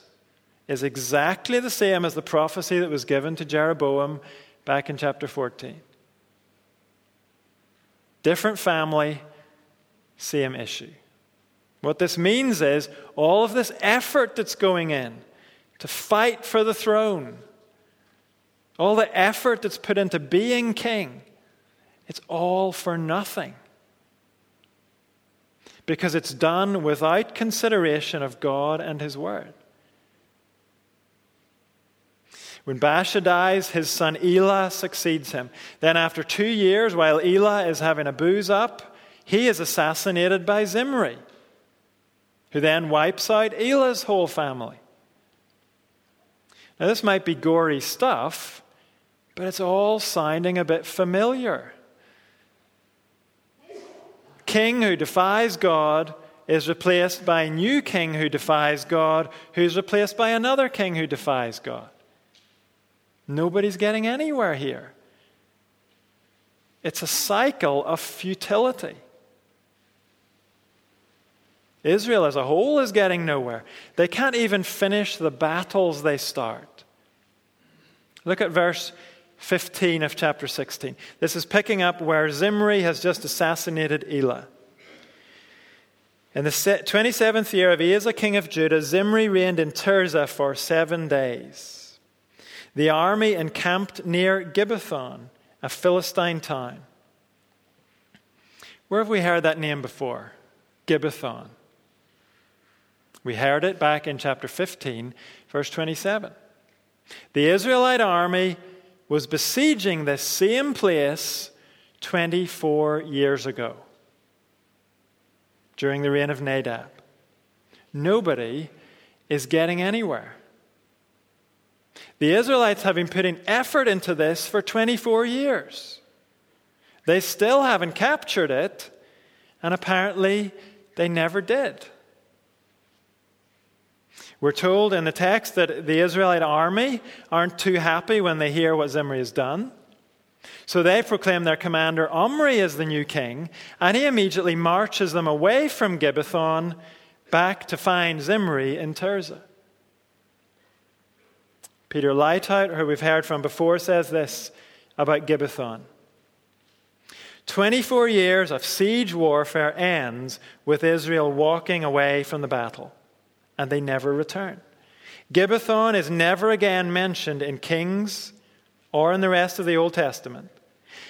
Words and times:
is 0.65 0.81
exactly 0.81 1.60
the 1.60 1.69
same 1.69 2.05
as 2.05 2.13
the 2.13 2.21
prophecy 2.21 2.79
that 2.79 2.89
was 2.89 3.03
given 3.03 3.36
to 3.36 3.43
Jeroboam 3.43 4.21
back 4.63 4.89
in 4.89 4.95
chapter 4.95 5.27
14. 5.27 5.75
Different 8.23 8.58
family, 8.58 9.21
same 10.15 10.55
issue. 10.55 10.91
What 11.81 11.99
this 11.99 12.17
means 12.17 12.62
is 12.62 12.88
all 13.17 13.43
of 13.43 13.51
this 13.51 13.73
effort 13.81 14.38
that's 14.38 14.55
going 14.55 14.91
in 14.91 15.17
to 15.79 15.89
fight 15.89 16.45
for 16.45 16.63
the 16.63 16.73
throne, 16.73 17.39
all 18.79 18.95
the 18.95 19.13
effort 19.13 19.62
that's 19.63 19.77
put 19.77 19.97
into 19.97 20.17
being 20.17 20.73
king, 20.73 21.23
it's 22.08 22.21
all 22.29 22.71
for 22.71 22.97
nothing. 22.97 23.53
Because 25.86 26.15
it's 26.15 26.34
done 26.34 26.84
without 26.84 27.36
consideration 27.36 28.24
of 28.24 28.39
God 28.39 28.82
and 28.82 29.02
His 29.02 29.17
Word. 29.17 29.54
When 32.63 32.80
Baasha 32.80 33.24
dies, 33.24 33.69
his 33.69 33.91
son 33.91 34.17
Elah 34.24 34.71
succeeds 34.71 35.34
him. 35.34 35.52
Then, 35.82 35.98
after 35.98 36.24
two 36.24 36.48
years, 36.48 36.95
while 36.95 37.21
Elah 37.21 37.67
is 37.67 37.80
having 37.80 38.08
a 38.08 38.12
booze 38.12 38.50
up, 38.50 38.95
he 39.24 39.48
is 39.48 39.60
assassinated 39.60 40.48
by 40.48 40.65
Zimri 40.65 41.19
who 42.56 42.62
then 42.62 42.88
wipes 42.88 43.30
out 43.30 43.54
Elah's 43.60 44.04
whole 44.04 44.28
family. 44.28 44.78
Now, 46.80 46.88
this 46.88 47.04
might 47.04 47.26
be 47.26 47.36
gory 47.36 47.82
stuff, 47.82 48.63
but 49.36 49.45
it's 49.45 49.60
all 49.60 50.00
sounding 50.00 50.58
a 50.58 50.63
bit 50.63 50.86
familiar. 50.86 51.74
King 54.45 54.81
who 54.81 54.95
defies 54.95 55.58
God 55.58 56.13
is 56.47 56.69
replaced 56.69 57.25
by 57.25 57.43
a 57.43 57.49
new 57.49 57.81
king 57.81 58.13
who 58.13 58.29
defies 58.29 58.86
God, 58.86 59.29
who's 59.53 59.75
replaced 59.75 60.15
by 60.15 60.29
another 60.29 60.69
king 60.69 60.95
who 60.95 61.08
defies 61.08 61.60
God. 61.60 61.89
Nobody's 63.27 63.77
getting 63.77 64.05
anywhere 64.05 64.53
here. 64.55 64.93
It's 66.84 67.01
a 67.01 67.08
cycle 67.08 67.84
of 67.84 67.99
futility. 67.99 68.95
Israel 71.84 72.25
as 72.25 72.36
a 72.36 72.43
whole 72.43 72.79
is 72.79 72.91
getting 72.91 73.25
nowhere. 73.25 73.63
They 73.95 74.08
can't 74.08 74.36
even 74.36 74.63
finish 74.63 75.17
the 75.17 75.31
battles 75.31 76.03
they 76.03 76.17
start. 76.17 76.84
Look 78.23 78.41
at 78.41 78.51
verse 78.51 78.91
15 79.38 80.04
of 80.04 80.15
chapter 80.15 80.48
16. 80.48 80.95
This 81.19 81.36
is 81.36 81.45
picking 81.45 81.82
up 81.82 82.02
where 82.02 82.30
Zimri 82.30 82.82
has 82.82 83.00
just 83.00 83.26
assassinated 83.26 84.06
Elah. 84.10 84.48
In 86.34 86.43
the 86.43 86.50
27th 86.50 87.54
year 87.54 87.71
of 87.71 87.80
Asa, 87.80 88.12
king 88.12 88.36
of 88.36 88.50
Judah, 88.50 88.81
Zimri 88.81 89.29
reigned 89.29 89.60
in 89.60 89.71
Tirzah 89.71 90.27
for 90.27 90.54
seven 90.54 91.08
days. 91.08 91.98
The 92.75 92.90
army 92.90 93.33
encamped 93.33 94.06
near 94.06 94.44
Gibbethon, 94.44 95.29
a 95.63 95.69
Philistine 95.69 96.42
town. 96.42 96.79
Where 98.90 99.00
have 99.00 99.10
we 99.10 99.21
heard 99.21 99.44
that 99.44 99.58
name 99.58 99.81
before? 99.81 100.33
Gibbethon. 100.88 101.48
We 103.23 103.36
heard 103.36 103.63
it 103.63 103.79
back 103.79 104.06
in 104.06 104.17
chapter 104.17 104.48
15, 104.48 105.13
verse 105.50 105.69
27. 105.69 106.31
The 107.33 107.48
Israelite 107.48 108.02
army 108.02 108.58
was 109.08 109.27
besieging 109.27 110.06
this 110.06 110.21
same 110.21 110.73
place 110.73 111.51
24 112.01 113.01
years 113.01 113.45
ago 113.45 113.77
during 115.77 116.01
the 116.01 116.12
reign 116.12 116.29
of 116.29 116.41
Nadab. 116.41 116.89
Nobody 117.93 118.69
is 119.29 119.45
getting 119.45 119.81
anywhere. 119.81 120.35
The 122.19 122.33
Israelites 122.33 122.83
have 122.83 122.95
been 122.95 123.08
putting 123.08 123.39
effort 123.45 123.87
into 123.87 124.15
this 124.15 124.47
for 124.47 124.62
24 124.62 125.25
years. 125.25 126.01
They 127.06 127.19
still 127.19 127.63
haven't 127.63 127.93
captured 127.93 128.51
it, 128.51 128.91
and 129.62 129.73
apparently 129.73 130.51
they 130.95 131.08
never 131.08 131.41
did. 131.41 131.85
We're 134.46 134.52
told 134.52 134.93
in 134.93 135.06
the 135.06 135.12
text 135.12 135.56
that 135.56 135.87
the 135.87 136.02
Israelite 136.02 136.43
army 136.43 137.02
aren't 137.31 137.58
too 137.58 137.79
happy 137.79 138.21
when 138.21 138.37
they 138.37 138.52
hear 138.52 138.75
what 138.75 138.91
Zimri 138.91 139.17
has 139.17 139.31
done. 139.31 139.71
So 140.67 140.83
they 140.83 141.02
proclaim 141.02 141.46
their 141.46 141.56
commander 141.56 142.08
Omri 142.12 142.60
as 142.60 142.77
the 142.77 142.85
new 142.85 143.06
king, 143.06 143.50
and 143.81 143.98
he 143.98 144.06
immediately 144.06 144.56
marches 144.56 145.13
them 145.13 145.25
away 145.25 145.67
from 145.67 145.98
Gibbethon 145.98 146.75
back 147.31 147.65
to 147.69 147.75
find 147.75 148.21
Zimri 148.21 148.77
in 148.77 148.93
Tirzah. 148.93 149.41
Peter 151.89 152.13
Leithart, 152.13 152.77
who 152.77 152.85
we've 152.85 153.02
heard 153.02 153.25
from 153.25 153.41
before, 153.41 153.79
says 153.79 154.12
this 154.12 154.52
about 154.96 155.25
Gibbethon. 155.25 155.81
24 157.48 158.10
years 158.10 158.52
of 158.52 158.63
siege 158.63 159.15
warfare 159.15 159.75
ends 159.75 160.39
with 160.65 160.83
Israel 160.83 161.31
walking 161.31 161.83
away 161.83 162.21
from 162.21 162.41
the 162.41 162.48
battle, 162.48 162.93
and 163.58 163.69
they 163.69 163.81
never 163.81 164.13
return. 164.13 164.62
Gibbethon 165.33 165.95
is 165.95 166.10
never 166.10 166.51
again 166.51 166.93
mentioned 166.93 167.41
in 167.41 167.58
Kings 167.58 168.33
or 168.91 169.12
in 169.12 169.21
the 169.21 169.29
rest 169.29 169.60
of 169.60 169.65
the 169.65 169.77
Old 169.77 169.93
Testament. 169.93 170.49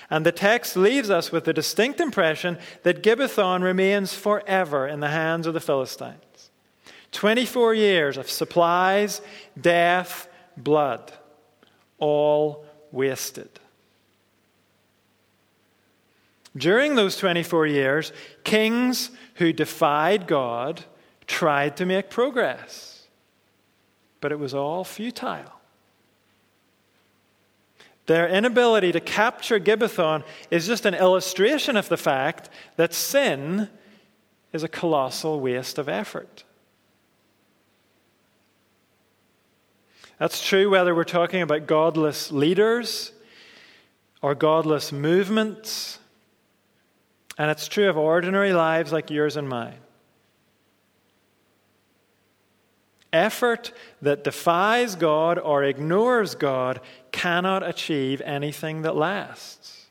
And 0.10 0.26
the 0.26 0.32
text 0.32 0.78
leaves 0.78 1.10
us 1.10 1.32
with 1.32 1.46
the 1.46 1.54
distinct 1.54 2.00
impression 2.00 2.58
that 2.84 3.04
Gibbethon 3.04 3.64
remains 3.64 4.14
forever 4.14 4.88
in 4.88 5.00
the 5.00 5.10
hands 5.10 5.48
of 5.48 5.54
the 5.54 5.60
Philistines. 5.60 6.50
24 7.12 7.74
years 7.74 8.18
of 8.18 8.30
supplies, 8.30 9.22
death, 9.60 10.28
blood, 10.58 11.12
all 11.98 12.66
wasted. 12.92 13.50
During 16.58 16.96
those 16.96 17.18
24 17.18 17.68
years, 17.68 18.14
kings 18.44 19.12
who 19.36 19.52
defied 19.52 20.28
God 20.28 20.86
tried 21.28 21.78
to 21.78 21.86
make 21.86 22.10
progress, 22.10 23.08
but 24.22 24.32
it 24.32 24.40
was 24.40 24.54
all 24.54 24.84
futile. 24.84 25.52
Their 28.06 28.28
inability 28.28 28.92
to 28.92 29.00
capture 29.00 29.60
Gibbethon 29.60 30.24
is 30.52 30.68
just 30.68 30.86
an 30.86 30.94
illustration 30.94 31.76
of 31.76 31.90
the 31.90 31.98
fact 31.98 32.50
that 32.76 32.94
sin 32.94 33.70
is 34.54 34.64
a 34.64 34.68
colossal 34.68 35.40
waste 35.40 35.78
of 35.80 35.90
effort. 35.90 36.44
That's 40.20 40.46
true 40.46 40.70
whether 40.70 40.96
we're 40.96 41.04
talking 41.04 41.42
about 41.42 41.68
godless 41.68 42.32
leaders 42.32 43.12
or 44.22 44.34
godless 44.34 44.92
movements, 44.92 46.00
and 47.38 47.52
it's 47.52 47.68
true 47.68 47.90
of 47.90 47.98
ordinary 47.98 48.54
lives 48.54 48.94
like 48.94 49.10
yours 49.10 49.36
and 49.36 49.50
mine. 49.50 49.80
Effort 53.16 53.72
that 54.02 54.26
defies 54.26 54.98
God 54.98 55.40
or 55.40 55.64
ignores 55.64 56.36
God 56.36 56.82
cannot 57.14 57.66
achieve 57.66 58.20
anything 58.26 58.82
that 58.82 58.94
lasts. 58.94 59.86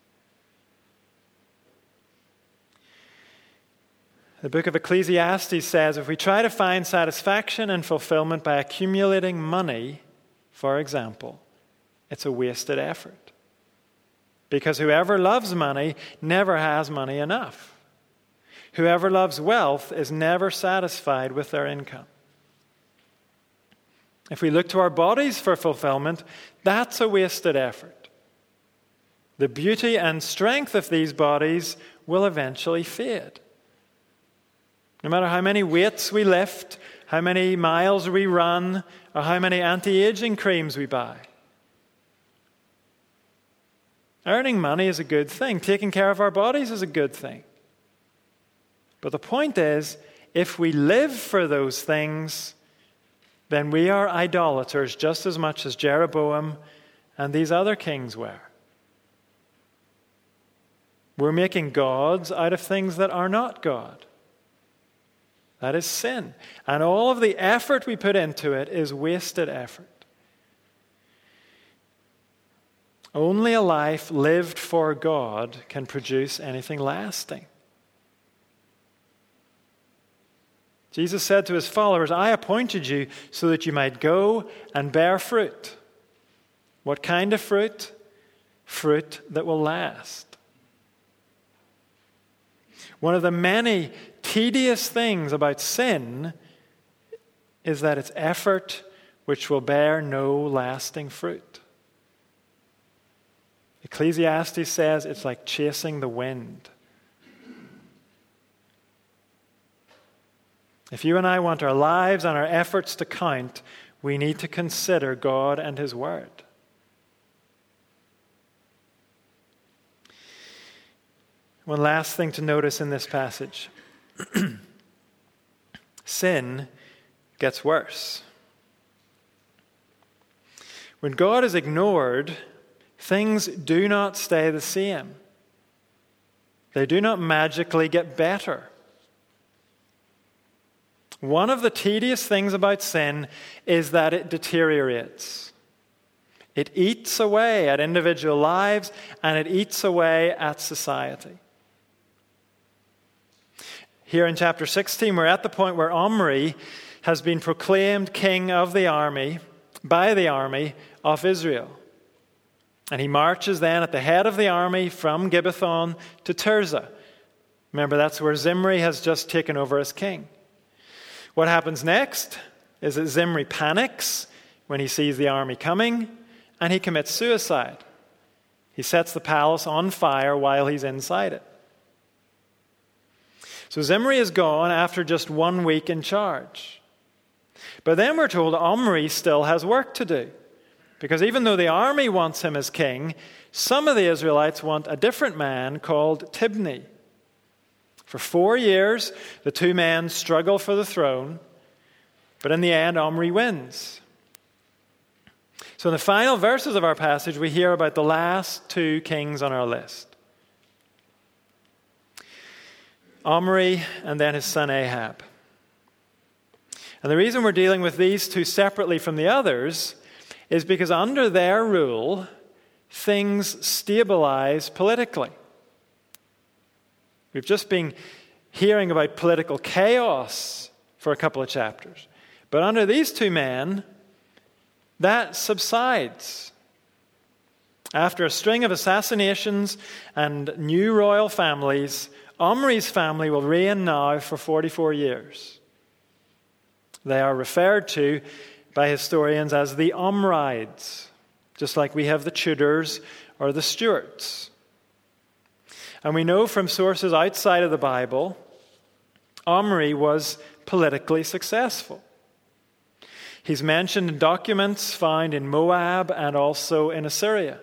The 4.42 4.50
book 4.50 4.66
of 4.66 4.76
Ecclesiastes 4.76 5.64
says 5.64 5.96
if 5.96 6.06
we 6.06 6.16
try 6.16 6.42
to 6.42 6.50
find 6.50 6.86
satisfaction 6.86 7.70
and 7.70 7.82
fulfillment 7.82 8.44
by 8.44 8.56
accumulating 8.56 9.40
money, 9.40 10.02
for 10.52 10.78
example, 10.78 11.40
it's 12.10 12.26
a 12.26 12.30
wasted 12.32 12.78
effort. 12.78 13.32
Because 14.50 14.76
whoever 14.76 15.16
loves 15.16 15.54
money 15.54 15.96
never 16.20 16.58
has 16.58 16.90
money 16.90 17.16
enough. 17.16 17.74
Whoever 18.74 19.10
loves 19.10 19.40
wealth 19.40 19.92
is 19.92 20.12
never 20.12 20.50
satisfied 20.50 21.32
with 21.32 21.50
their 21.50 21.66
income. 21.66 22.04
If 24.30 24.40
we 24.40 24.50
look 24.50 24.68
to 24.70 24.80
our 24.80 24.90
bodies 24.90 25.38
for 25.38 25.54
fulfillment, 25.56 26.24
that's 26.62 27.00
a 27.00 27.08
wasted 27.08 27.56
effort. 27.56 28.08
The 29.38 29.48
beauty 29.48 29.98
and 29.98 30.22
strength 30.22 30.74
of 30.74 30.88
these 30.88 31.12
bodies 31.12 31.76
will 32.06 32.24
eventually 32.24 32.82
fade. 32.82 33.40
No 35.02 35.10
matter 35.10 35.28
how 35.28 35.40
many 35.40 35.62
weights 35.62 36.10
we 36.10 36.24
lift, 36.24 36.78
how 37.06 37.20
many 37.20 37.56
miles 37.56 38.08
we 38.08 38.26
run, 38.26 38.84
or 39.14 39.22
how 39.22 39.38
many 39.38 39.60
anti 39.60 40.02
aging 40.02 40.36
creams 40.36 40.76
we 40.76 40.86
buy. 40.86 41.18
Earning 44.24 44.58
money 44.58 44.86
is 44.86 44.98
a 44.98 45.04
good 45.04 45.28
thing, 45.28 45.60
taking 45.60 45.90
care 45.90 46.10
of 46.10 46.20
our 46.20 46.30
bodies 46.30 46.70
is 46.70 46.80
a 46.80 46.86
good 46.86 47.12
thing. 47.12 47.44
But 49.02 49.12
the 49.12 49.18
point 49.18 49.58
is, 49.58 49.98
if 50.32 50.58
we 50.58 50.72
live 50.72 51.12
for 51.12 51.46
those 51.46 51.82
things, 51.82 52.54
then 53.48 53.70
we 53.70 53.90
are 53.90 54.08
idolaters 54.08 54.96
just 54.96 55.26
as 55.26 55.38
much 55.38 55.66
as 55.66 55.76
Jeroboam 55.76 56.56
and 57.16 57.32
these 57.32 57.52
other 57.52 57.76
kings 57.76 58.16
were. 58.16 58.40
We're 61.16 61.32
making 61.32 61.70
gods 61.70 62.32
out 62.32 62.52
of 62.52 62.60
things 62.60 62.96
that 62.96 63.10
are 63.10 63.28
not 63.28 63.62
God. 63.62 64.06
That 65.60 65.74
is 65.74 65.86
sin. 65.86 66.34
And 66.66 66.82
all 66.82 67.10
of 67.10 67.20
the 67.20 67.38
effort 67.38 67.86
we 67.86 67.96
put 67.96 68.16
into 68.16 68.52
it 68.52 68.68
is 68.68 68.92
wasted 68.92 69.48
effort. 69.48 70.04
Only 73.14 73.52
a 73.52 73.62
life 73.62 74.10
lived 74.10 74.58
for 74.58 74.92
God 74.94 75.58
can 75.68 75.86
produce 75.86 76.40
anything 76.40 76.80
lasting. 76.80 77.46
Jesus 80.94 81.24
said 81.24 81.44
to 81.46 81.54
his 81.54 81.66
followers, 81.66 82.12
I 82.12 82.30
appointed 82.30 82.86
you 82.86 83.08
so 83.32 83.48
that 83.48 83.66
you 83.66 83.72
might 83.72 84.00
go 84.00 84.48
and 84.76 84.92
bear 84.92 85.18
fruit. 85.18 85.76
What 86.84 87.02
kind 87.02 87.32
of 87.32 87.40
fruit? 87.40 87.90
Fruit 88.64 89.20
that 89.28 89.44
will 89.44 89.60
last. 89.60 90.36
One 93.00 93.16
of 93.16 93.22
the 93.22 93.32
many 93.32 93.90
tedious 94.22 94.88
things 94.88 95.32
about 95.32 95.60
sin 95.60 96.32
is 97.64 97.80
that 97.80 97.98
it's 97.98 98.12
effort 98.14 98.84
which 99.24 99.50
will 99.50 99.60
bear 99.60 100.00
no 100.00 100.40
lasting 100.42 101.08
fruit. 101.08 101.58
Ecclesiastes 103.82 104.68
says 104.68 105.06
it's 105.06 105.24
like 105.24 105.44
chasing 105.44 105.98
the 105.98 106.08
wind. 106.08 106.70
If 110.94 111.04
you 111.04 111.16
and 111.16 111.26
I 111.26 111.40
want 111.40 111.60
our 111.64 111.72
lives 111.72 112.24
and 112.24 112.38
our 112.38 112.46
efforts 112.46 112.94
to 112.94 113.04
count, 113.04 113.62
we 114.00 114.16
need 114.16 114.38
to 114.38 114.46
consider 114.46 115.16
God 115.16 115.58
and 115.58 115.76
His 115.76 115.92
Word. 115.92 116.44
One 121.64 121.80
last 121.80 122.14
thing 122.14 122.30
to 122.30 122.42
notice 122.42 122.80
in 122.80 122.90
this 122.90 123.08
passage 123.08 123.70
sin 126.04 126.68
gets 127.40 127.64
worse. 127.64 128.22
When 131.00 131.10
God 131.10 131.42
is 131.42 131.56
ignored, 131.56 132.36
things 132.98 133.48
do 133.48 133.88
not 133.88 134.16
stay 134.16 134.52
the 134.52 134.60
same. 134.60 135.16
They 136.72 136.86
do 136.86 137.00
not 137.00 137.18
magically 137.18 137.88
get 137.88 138.16
better. 138.16 138.68
One 141.20 141.50
of 141.50 141.62
the 141.62 141.70
tedious 141.70 142.26
things 142.26 142.52
about 142.52 142.82
sin 142.82 143.28
is 143.66 143.92
that 143.92 144.12
it 144.12 144.28
deteriorates. 144.28 145.52
It 146.54 146.70
eats 146.74 147.18
away 147.18 147.68
at 147.68 147.80
individual 147.80 148.38
lives 148.38 148.92
and 149.22 149.38
it 149.38 149.50
eats 149.50 149.82
away 149.84 150.32
at 150.32 150.60
society. 150.60 151.38
Here 154.04 154.26
in 154.26 154.36
chapter 154.36 154.66
16, 154.66 155.16
we're 155.16 155.26
at 155.26 155.42
the 155.42 155.48
point 155.48 155.76
where 155.76 155.90
Omri 155.90 156.54
has 157.02 157.22
been 157.22 157.40
proclaimed 157.40 158.12
king 158.12 158.50
of 158.50 158.72
the 158.72 158.86
army 158.86 159.40
by 159.82 160.14
the 160.14 160.28
army 160.28 160.74
of 161.02 161.24
Israel. 161.24 161.70
And 162.90 163.00
he 163.00 163.08
marches 163.08 163.60
then 163.60 163.82
at 163.82 163.92
the 163.92 164.00
head 164.00 164.26
of 164.26 164.36
the 164.36 164.48
army 164.48 164.88
from 164.88 165.30
Gibbethon 165.30 165.96
to 166.24 166.34
Tirzah. 166.34 166.88
Remember, 167.72 167.96
that's 167.96 168.20
where 168.20 168.36
Zimri 168.36 168.78
has 168.80 169.00
just 169.00 169.28
taken 169.28 169.56
over 169.56 169.78
as 169.78 169.92
king. 169.92 170.28
What 171.34 171.48
happens 171.48 171.84
next 171.84 172.38
is 172.80 172.94
that 172.94 173.08
Zimri 173.08 173.44
panics 173.44 174.26
when 174.66 174.80
he 174.80 174.86
sees 174.86 175.16
the 175.16 175.28
army 175.28 175.56
coming 175.56 176.08
and 176.60 176.72
he 176.72 176.78
commits 176.78 177.10
suicide. 177.10 177.78
He 178.72 178.82
sets 178.82 179.12
the 179.12 179.20
palace 179.20 179.66
on 179.66 179.90
fire 179.90 180.36
while 180.36 180.66
he's 180.66 180.84
inside 180.84 181.32
it. 181.32 181.42
So 183.68 183.82
Zimri 183.82 184.18
is 184.18 184.30
gone 184.30 184.70
after 184.70 185.02
just 185.02 185.30
one 185.30 185.64
week 185.64 185.90
in 185.90 186.02
charge. 186.02 186.80
But 187.82 187.96
then 187.96 188.16
we're 188.16 188.28
told 188.28 188.54
Omri 188.54 189.08
still 189.08 189.44
has 189.44 189.64
work 189.64 189.94
to 189.94 190.04
do. 190.04 190.30
Because 191.00 191.22
even 191.22 191.44
though 191.44 191.56
the 191.56 191.68
army 191.68 192.08
wants 192.08 192.42
him 192.42 192.56
as 192.56 192.70
king, 192.70 193.14
some 193.52 193.88
of 193.88 193.96
the 193.96 194.06
Israelites 194.06 194.62
want 194.62 194.86
a 194.88 194.96
different 194.96 195.36
man 195.36 195.78
called 195.80 196.32
Tibni. 196.32 196.84
For 198.14 198.20
four 198.20 198.56
years, 198.56 199.10
the 199.42 199.50
two 199.50 199.74
men 199.74 200.08
struggle 200.08 200.56
for 200.60 200.76
the 200.76 200.84
throne. 200.84 201.40
But 202.42 202.52
in 202.52 202.60
the 202.60 202.72
end, 202.72 202.96
Omri 202.96 203.32
wins. 203.32 204.00
So, 205.76 205.88
in 205.88 205.94
the 205.94 205.98
final 205.98 206.36
verses 206.36 206.76
of 206.76 206.84
our 206.84 206.94
passage, 206.94 207.38
we 207.38 207.50
hear 207.50 207.72
about 207.72 207.96
the 207.96 208.04
last 208.04 208.68
two 208.68 209.00
kings 209.00 209.42
on 209.42 209.50
our 209.50 209.66
list 209.66 210.14
Omri 213.24 213.82
and 214.04 214.20
then 214.20 214.34
his 214.34 214.44
son 214.44 214.70
Ahab. 214.70 215.24
And 217.02 217.10
the 217.10 217.16
reason 217.16 217.42
we're 217.42 217.50
dealing 217.50 217.80
with 217.80 217.96
these 217.96 218.28
two 218.28 218.44
separately 218.44 219.00
from 219.00 219.16
the 219.16 219.26
others 219.26 219.96
is 220.50 220.64
because 220.64 220.92
under 220.92 221.28
their 221.28 221.64
rule, 221.64 222.28
things 222.88 223.66
stabilize 223.66 224.70
politically. 224.70 225.32
We've 227.34 227.44
just 227.44 227.68
been 227.68 227.92
hearing 228.50 228.90
about 228.90 229.16
political 229.16 229.58
chaos 229.58 230.70
for 230.96 231.12
a 231.12 231.16
couple 231.16 231.42
of 231.42 231.48
chapters. 231.48 232.08
But 232.50 232.62
under 232.62 232.86
these 232.86 233.12
two 233.12 233.30
men, 233.30 233.82
that 235.00 235.34
subsides. 235.34 236.52
After 237.92 238.24
a 238.24 238.30
string 238.30 238.64
of 238.64 238.70
assassinations 238.70 239.76
and 240.14 240.56
new 240.56 240.92
royal 240.92 241.28
families, 241.28 242.08
Omri's 242.38 242.88
family 242.88 243.30
will 243.30 243.42
reign 243.42 243.84
now 243.84 244.20
for 244.20 244.36
44 244.36 244.92
years. 244.92 245.60
They 247.04 247.20
are 247.20 247.34
referred 247.34 247.88
to 247.88 248.20
by 248.74 248.88
historians 248.88 249.52
as 249.52 249.76
the 249.76 249.92
Omrides, 249.92 251.08
just 251.56 251.76
like 251.76 251.94
we 251.94 252.06
have 252.06 252.24
the 252.24 252.30
Tudors 252.30 253.00
or 253.38 253.52
the 253.52 253.62
Stuarts. 253.62 254.50
And 256.04 256.14
we 256.14 256.22
know 256.22 256.46
from 256.46 256.68
sources 256.68 257.14
outside 257.14 257.62
of 257.62 257.70
the 257.70 257.78
Bible, 257.78 258.36
Omri 259.46 259.94
was 259.94 260.36
politically 260.66 261.24
successful. 261.24 262.02
He's 263.42 263.62
mentioned 263.62 264.08
in 264.10 264.18
documents 264.18 264.94
found 264.94 265.34
in 265.34 265.48
Moab 265.48 266.10
and 266.10 266.36
also 266.36 266.90
in 266.90 267.06
Assyria. 267.06 267.58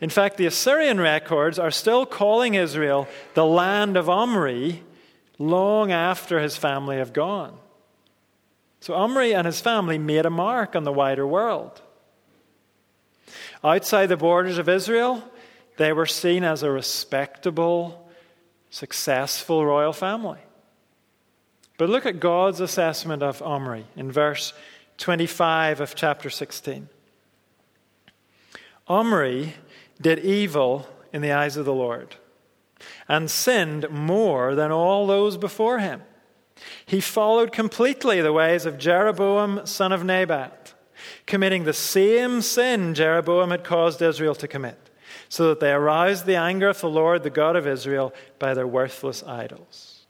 In 0.00 0.10
fact, 0.10 0.36
the 0.36 0.46
Assyrian 0.46 1.00
records 1.00 1.58
are 1.58 1.72
still 1.72 2.06
calling 2.06 2.54
Israel 2.54 3.08
the 3.34 3.44
land 3.44 3.96
of 3.96 4.08
Omri 4.08 4.84
long 5.38 5.90
after 5.90 6.40
his 6.40 6.56
family 6.56 6.98
have 6.98 7.12
gone. 7.12 7.58
So 8.80 8.94
Omri 8.94 9.34
and 9.34 9.46
his 9.46 9.60
family 9.60 9.98
made 9.98 10.26
a 10.26 10.30
mark 10.30 10.76
on 10.76 10.84
the 10.84 10.92
wider 10.92 11.26
world. 11.26 11.80
Outside 13.64 14.06
the 14.06 14.16
borders 14.16 14.58
of 14.58 14.68
Israel, 14.68 15.24
they 15.78 15.92
were 15.92 16.06
seen 16.06 16.44
as 16.44 16.62
a 16.62 16.70
respectable, 16.70 18.08
successful 18.68 19.64
royal 19.64 19.92
family. 19.92 20.40
But 21.78 21.88
look 21.88 22.04
at 22.04 22.20
God's 22.20 22.60
assessment 22.60 23.22
of 23.22 23.40
Omri 23.40 23.86
in 23.96 24.12
verse 24.12 24.52
25 24.98 25.80
of 25.80 25.94
chapter 25.94 26.28
16. 26.28 26.88
Omri 28.88 29.54
did 30.00 30.18
evil 30.18 30.88
in 31.12 31.22
the 31.22 31.32
eyes 31.32 31.56
of 31.56 31.64
the 31.64 31.72
Lord 31.72 32.16
and 33.08 33.30
sinned 33.30 33.88
more 33.90 34.54
than 34.54 34.70
all 34.70 35.06
those 35.06 35.36
before 35.36 35.78
him. 35.78 36.02
He 36.84 37.00
followed 37.00 37.52
completely 37.52 38.20
the 38.20 38.32
ways 38.32 38.66
of 38.66 38.78
Jeroboam, 38.78 39.64
son 39.64 39.92
of 39.92 40.04
Nebat, 40.04 40.74
committing 41.26 41.64
the 41.64 41.72
same 41.72 42.42
sin 42.42 42.94
Jeroboam 42.94 43.50
had 43.50 43.62
caused 43.62 44.02
Israel 44.02 44.34
to 44.36 44.48
commit, 44.48 44.87
so 45.28 45.48
that 45.48 45.60
they 45.60 45.72
aroused 45.72 46.26
the 46.26 46.36
anger 46.36 46.68
of 46.68 46.80
the 46.80 46.88
Lord, 46.88 47.22
the 47.22 47.30
God 47.30 47.56
of 47.56 47.66
Israel, 47.66 48.14
by 48.38 48.54
their 48.54 48.66
worthless 48.66 49.22
idols. 49.22 50.06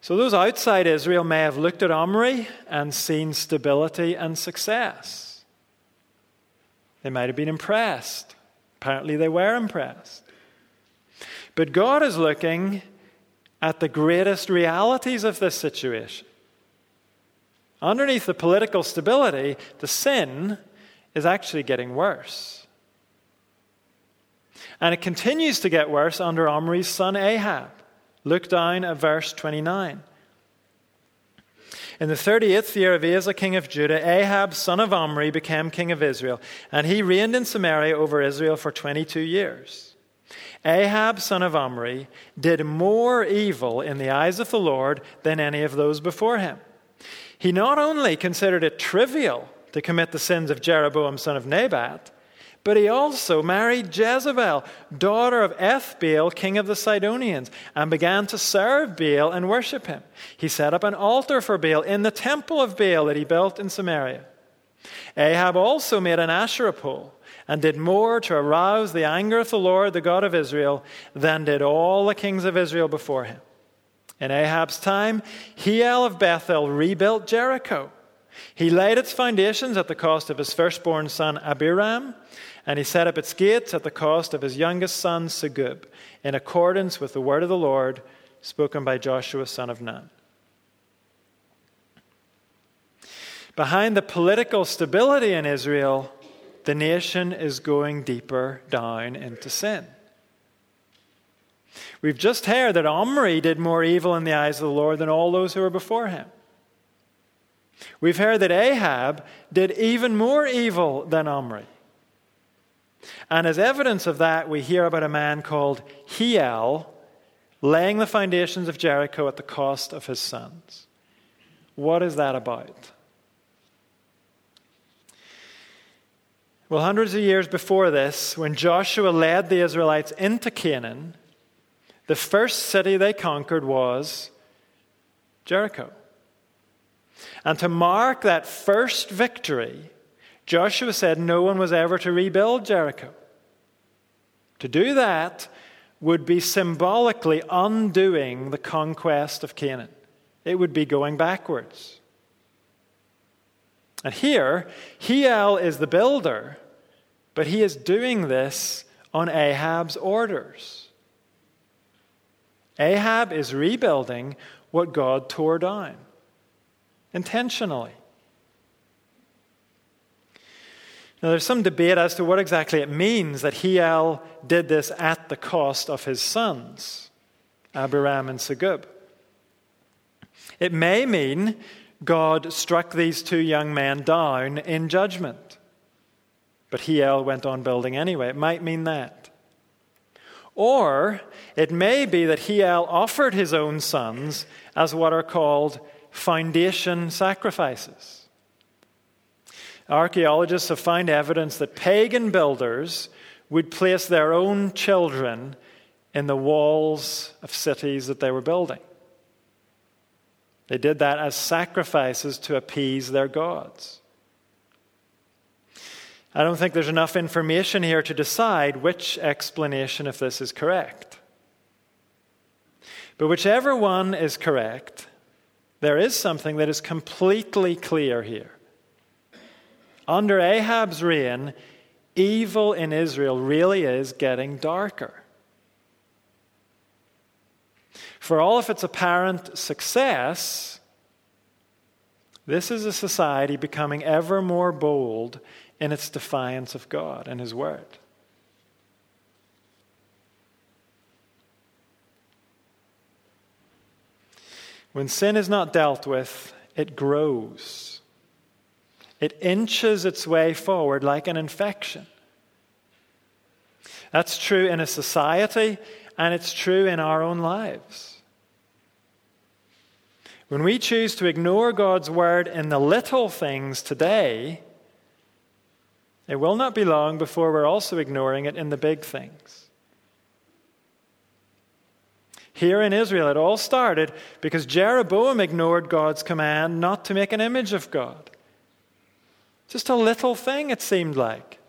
So, 0.00 0.16
those 0.16 0.32
outside 0.32 0.86
Israel 0.86 1.24
may 1.24 1.40
have 1.40 1.58
looked 1.58 1.82
at 1.82 1.90
Omri 1.90 2.48
and 2.66 2.94
seen 2.94 3.32
stability 3.34 4.14
and 4.14 4.38
success. 4.38 5.44
They 7.02 7.10
might 7.10 7.28
have 7.28 7.36
been 7.36 7.48
impressed. 7.48 8.34
Apparently, 8.80 9.16
they 9.16 9.28
were 9.28 9.54
impressed. 9.54 10.22
But 11.54 11.72
God 11.72 12.02
is 12.02 12.16
looking 12.16 12.82
at 13.60 13.80
the 13.80 13.88
greatest 13.88 14.48
realities 14.48 15.24
of 15.24 15.40
this 15.40 15.56
situation. 15.56 16.26
Underneath 17.82 18.26
the 18.26 18.34
political 18.34 18.82
stability, 18.82 19.56
the 19.80 19.88
sin 19.88 20.58
is 21.14 21.26
actually 21.26 21.62
getting 21.62 21.94
worse. 21.94 22.66
And 24.80 24.94
it 24.94 25.00
continues 25.00 25.60
to 25.60 25.68
get 25.68 25.90
worse 25.90 26.20
under 26.20 26.48
Omri's 26.48 26.88
son 26.88 27.16
Ahab. 27.16 27.70
Look 28.24 28.48
down 28.48 28.84
at 28.84 28.96
verse 28.96 29.32
29. 29.32 30.02
In 32.00 32.08
the 32.08 32.14
38th 32.14 32.76
year 32.76 32.94
of 32.94 33.04
Asa, 33.04 33.34
king 33.34 33.56
of 33.56 33.68
Judah, 33.68 34.08
Ahab, 34.08 34.54
son 34.54 34.78
of 34.78 34.92
Omri, 34.92 35.30
became 35.30 35.70
king 35.70 35.90
of 35.90 36.02
Israel, 36.02 36.40
and 36.70 36.86
he 36.86 37.02
reigned 37.02 37.34
in 37.34 37.44
Samaria 37.44 37.96
over 37.96 38.22
Israel 38.22 38.56
for 38.56 38.70
22 38.70 39.20
years. 39.20 39.96
Ahab, 40.64 41.20
son 41.20 41.42
of 41.42 41.56
Omri, 41.56 42.08
did 42.38 42.64
more 42.64 43.24
evil 43.24 43.80
in 43.80 43.98
the 43.98 44.10
eyes 44.10 44.38
of 44.38 44.50
the 44.50 44.60
Lord 44.60 45.00
than 45.22 45.40
any 45.40 45.62
of 45.62 45.72
those 45.72 46.00
before 46.00 46.38
him. 46.38 46.58
He 47.36 47.50
not 47.50 47.78
only 47.78 48.16
considered 48.16 48.62
it 48.62 48.78
trivial 48.78 49.48
to 49.72 49.82
commit 49.82 50.12
the 50.12 50.18
sins 50.18 50.50
of 50.50 50.60
Jeroboam, 50.60 51.18
son 51.18 51.36
of 51.36 51.46
Nebat, 51.46 52.10
but 52.64 52.76
he 52.76 52.88
also 52.88 53.42
married 53.42 53.96
Jezebel, 53.96 54.64
daughter 54.96 55.42
of 55.42 55.56
Ethbaal, 55.56 56.34
king 56.34 56.58
of 56.58 56.66
the 56.66 56.76
Sidonians, 56.76 57.50
and 57.74 57.90
began 57.90 58.26
to 58.26 58.36
serve 58.36 58.96
Baal 58.96 59.30
and 59.30 59.48
worship 59.48 59.86
him. 59.86 60.02
He 60.36 60.48
set 60.48 60.74
up 60.74 60.84
an 60.84 60.94
altar 60.94 61.40
for 61.40 61.56
Baal 61.56 61.82
in 61.82 62.02
the 62.02 62.10
temple 62.10 62.60
of 62.60 62.76
Baal 62.76 63.06
that 63.06 63.16
he 63.16 63.24
built 63.24 63.58
in 63.58 63.70
Samaria. 63.70 64.24
Ahab 65.16 65.56
also 65.56 66.00
made 66.00 66.18
an 66.18 66.30
Asherah 66.30 66.72
pole 66.72 67.14
and 67.46 67.62
did 67.62 67.76
more 67.76 68.20
to 68.20 68.34
arouse 68.34 68.92
the 68.92 69.04
anger 69.04 69.38
of 69.38 69.50
the 69.50 69.58
Lord, 69.58 69.94
the 69.94 70.00
God 70.00 70.22
of 70.22 70.34
Israel, 70.34 70.84
than 71.14 71.44
did 71.44 71.62
all 71.62 72.06
the 72.06 72.14
kings 72.14 72.44
of 72.44 72.56
Israel 72.56 72.88
before 72.88 73.24
him. 73.24 73.40
In 74.20 74.30
Ahab's 74.30 74.78
time, 74.78 75.22
Hiel 75.56 76.04
of 76.04 76.18
Bethel 76.18 76.68
rebuilt 76.68 77.26
Jericho. 77.26 77.90
He 78.54 78.70
laid 78.70 78.98
its 78.98 79.12
foundations 79.12 79.76
at 79.76 79.88
the 79.88 79.94
cost 79.94 80.30
of 80.30 80.38
his 80.38 80.52
firstborn 80.52 81.08
son 81.08 81.38
Abiram 81.38 82.14
and 82.68 82.78
he 82.78 82.84
set 82.84 83.06
up 83.06 83.16
its 83.16 83.32
gates 83.32 83.72
at 83.72 83.82
the 83.82 83.90
cost 83.90 84.34
of 84.34 84.42
his 84.42 84.58
youngest 84.58 84.98
son, 84.98 85.28
Segub, 85.28 85.84
in 86.22 86.34
accordance 86.34 87.00
with 87.00 87.14
the 87.14 87.20
word 87.20 87.42
of 87.42 87.48
the 87.48 87.56
Lord 87.56 88.02
spoken 88.42 88.84
by 88.84 88.98
Joshua, 88.98 89.46
son 89.46 89.70
of 89.70 89.80
Nun. 89.80 90.10
Behind 93.56 93.96
the 93.96 94.02
political 94.02 94.66
stability 94.66 95.32
in 95.32 95.46
Israel, 95.46 96.12
the 96.64 96.74
nation 96.74 97.32
is 97.32 97.58
going 97.58 98.02
deeper 98.02 98.60
down 98.68 99.16
into 99.16 99.48
sin. 99.48 99.86
We've 102.02 102.18
just 102.18 102.44
heard 102.44 102.74
that 102.74 102.84
Omri 102.84 103.40
did 103.40 103.58
more 103.58 103.82
evil 103.82 104.14
in 104.14 104.24
the 104.24 104.34
eyes 104.34 104.58
of 104.58 104.68
the 104.68 104.74
Lord 104.74 104.98
than 104.98 105.08
all 105.08 105.32
those 105.32 105.54
who 105.54 105.62
were 105.62 105.70
before 105.70 106.08
him. 106.08 106.26
We've 108.00 108.18
heard 108.18 108.40
that 108.40 108.52
Ahab 108.52 109.24
did 109.52 109.72
even 109.72 110.16
more 110.16 110.46
evil 110.46 111.04
than 111.04 111.26
Omri. 111.26 111.66
And 113.30 113.46
as 113.46 113.58
evidence 113.58 114.06
of 114.06 114.18
that, 114.18 114.48
we 114.48 114.60
hear 114.60 114.84
about 114.84 115.02
a 115.02 115.08
man 115.08 115.42
called 115.42 115.82
Hiel 116.06 116.86
laying 117.60 117.98
the 117.98 118.06
foundations 118.06 118.68
of 118.68 118.78
Jericho 118.78 119.26
at 119.26 119.36
the 119.36 119.42
cost 119.42 119.92
of 119.92 120.06
his 120.06 120.20
sons. 120.20 120.86
What 121.74 122.02
is 122.02 122.16
that 122.16 122.36
about? 122.36 122.92
Well, 126.68 126.82
hundreds 126.82 127.14
of 127.14 127.20
years 127.20 127.48
before 127.48 127.90
this, 127.90 128.36
when 128.36 128.54
Joshua 128.54 129.10
led 129.10 129.48
the 129.48 129.60
Israelites 129.60 130.12
into 130.12 130.50
Canaan, 130.50 131.14
the 132.06 132.14
first 132.14 132.64
city 132.64 132.96
they 132.96 133.12
conquered 133.12 133.64
was 133.64 134.30
Jericho. 135.44 135.90
And 137.44 137.58
to 137.58 137.68
mark 137.68 138.22
that 138.22 138.46
first 138.46 139.10
victory, 139.10 139.90
Joshua 140.46 140.92
said 140.92 141.18
no 141.18 141.42
one 141.42 141.58
was 141.58 141.72
ever 141.72 141.98
to 141.98 142.12
rebuild 142.12 142.64
Jericho. 142.64 143.12
To 144.60 144.68
do 144.68 144.94
that 144.94 145.48
would 146.00 146.24
be 146.24 146.40
symbolically 146.40 147.42
undoing 147.50 148.50
the 148.50 148.58
conquest 148.58 149.44
of 149.44 149.54
Canaan, 149.54 149.90
it 150.44 150.54
would 150.54 150.72
be 150.72 150.86
going 150.86 151.16
backwards. 151.16 152.00
And 154.04 154.14
here, 154.14 154.68
Hiel 155.00 155.60
is 155.60 155.78
the 155.78 155.88
builder, 155.88 156.56
but 157.34 157.48
he 157.48 157.62
is 157.62 157.74
doing 157.74 158.28
this 158.28 158.84
on 159.12 159.28
Ahab's 159.28 159.96
orders. 159.96 160.88
Ahab 162.78 163.32
is 163.32 163.52
rebuilding 163.52 164.36
what 164.70 164.94
God 164.94 165.28
tore 165.28 165.58
down 165.58 165.96
intentionally. 167.18 167.90
Now, 171.20 171.30
there's 171.30 171.44
some 171.44 171.62
debate 171.62 171.98
as 171.98 172.14
to 172.14 172.24
what 172.24 172.38
exactly 172.38 172.80
it 172.80 172.88
means 172.88 173.42
that 173.42 173.54
Hiel 173.54 174.22
did 174.46 174.68
this 174.68 174.92
at 175.00 175.28
the 175.28 175.36
cost 175.36 175.90
of 175.90 176.04
his 176.04 176.20
sons, 176.20 177.10
Abiram 177.74 178.28
and 178.28 178.38
Segub. 178.38 178.84
It 180.60 180.72
may 180.72 181.06
mean 181.06 181.56
God 182.04 182.52
struck 182.52 182.92
these 182.92 183.20
two 183.24 183.38
young 183.38 183.74
men 183.74 184.04
down 184.04 184.58
in 184.58 184.88
judgment. 184.88 185.58
But 186.70 186.82
Hiel 186.82 187.24
went 187.24 187.44
on 187.44 187.64
building 187.64 187.96
anyway. 187.96 188.28
It 188.28 188.36
might 188.36 188.62
mean 188.62 188.84
that. 188.84 189.28
Or 190.54 191.20
it 191.56 191.72
may 191.72 192.06
be 192.06 192.26
that 192.26 192.46
Hiel 192.46 192.86
offered 192.88 193.34
his 193.34 193.52
own 193.52 193.80
sons 193.80 194.46
as 194.76 194.94
what 194.94 195.12
are 195.12 195.24
called 195.24 195.80
foundation 196.10 197.10
sacrifices. 197.10 198.28
Archaeologists 199.88 200.68
have 200.68 200.80
found 200.80 201.08
evidence 201.08 201.56
that 201.58 201.74
pagan 201.74 202.30
builders 202.30 203.08
would 203.48 203.70
place 203.70 204.06
their 204.06 204.32
own 204.32 204.72
children 204.72 205.56
in 206.14 206.26
the 206.26 206.36
walls 206.36 207.32
of 207.42 207.54
cities 207.54 208.06
that 208.06 208.20
they 208.20 208.30
were 208.30 208.40
building. 208.40 208.80
They 210.68 210.78
did 210.78 210.98
that 210.98 211.18
as 211.18 211.34
sacrifices 211.34 212.38
to 212.40 212.56
appease 212.56 213.10
their 213.10 213.28
gods. 213.28 214.00
I 216.34 216.44
don't 216.44 216.56
think 216.56 216.74
there's 216.74 216.88
enough 216.88 217.16
information 217.16 217.82
here 217.82 218.02
to 218.02 218.14
decide 218.14 218.76
which 218.76 219.18
explanation 219.18 220.06
of 220.06 220.18
this 220.18 220.42
is 220.42 220.52
correct. 220.52 221.18
But 223.16 223.28
whichever 223.28 223.74
one 223.74 224.14
is 224.14 224.36
correct, 224.36 225.07
there 225.80 225.98
is 225.98 226.16
something 226.16 226.56
that 226.56 226.68
is 226.68 226.80
completely 226.80 227.76
clear 227.76 228.22
here. 228.22 228.52
Under 230.06 230.40
Ahab's 230.40 231.02
reign, 231.02 231.52
evil 232.16 232.72
in 232.72 232.92
Israel 232.92 233.38
really 233.38 233.84
is 233.84 234.12
getting 234.12 234.56
darker. 234.56 235.22
For 238.18 238.40
all 238.40 238.58
of 238.58 238.68
its 238.68 238.82
apparent 238.82 239.56
success, 239.56 240.80
this 242.46 242.70
is 242.70 242.84
a 242.84 242.92
society 242.92 243.56
becoming 243.56 244.02
ever 244.02 244.42
more 244.42 244.72
bold 244.72 245.40
in 245.78 245.92
its 245.92 246.10
defiance 246.10 246.74
of 246.74 246.88
God 246.88 247.28
and 247.28 247.40
His 247.40 247.54
Word. 247.54 247.98
When 254.98 255.06
sin 255.06 255.36
is 255.36 255.48
not 255.48 255.72
dealt 255.72 256.08
with, 256.08 256.52
it 256.74 256.96
grows. 256.96 258.00
It 259.20 259.38
inches 259.40 260.04
its 260.04 260.26
way 260.26 260.54
forward 260.54 261.04
like 261.04 261.28
an 261.28 261.36
infection. 261.36 262.08
That's 264.10 264.38
true 264.38 264.66
in 264.66 264.80
a 264.80 264.88
society, 264.88 265.78
and 266.18 266.34
it's 266.34 266.52
true 266.52 266.88
in 266.88 266.98
our 266.98 267.22
own 267.22 267.38
lives. 267.38 268.20
When 270.48 270.64
we 270.64 270.80
choose 270.80 271.14
to 271.14 271.26
ignore 271.26 271.72
God's 271.72 272.10
word 272.10 272.48
in 272.48 272.68
the 272.68 272.80
little 272.80 273.28
things 273.28 273.82
today, 273.82 274.62
it 276.26 276.40
will 276.40 276.56
not 276.56 276.74
be 276.74 276.84
long 276.84 277.18
before 277.18 277.52
we're 277.52 277.64
also 277.64 277.98
ignoring 277.98 278.46
it 278.46 278.56
in 278.56 278.70
the 278.70 278.76
big 278.76 279.02
things. 279.02 279.67
Here 282.58 282.82
in 282.82 282.92
Israel, 282.92 283.28
it 283.28 283.36
all 283.36 283.56
started 283.56 284.12
because 284.40 284.66
Jeroboam 284.66 285.38
ignored 285.38 285.88
God's 285.88 286.24
command 286.24 286.80
not 286.80 287.04
to 287.04 287.14
make 287.14 287.32
an 287.32 287.40
image 287.40 287.72
of 287.72 287.88
God. 287.92 288.32
Just 289.68 289.88
a 289.88 289.94
little 289.94 290.34
thing, 290.34 290.70
it 290.70 290.82
seemed 290.82 291.14
like. 291.14 291.60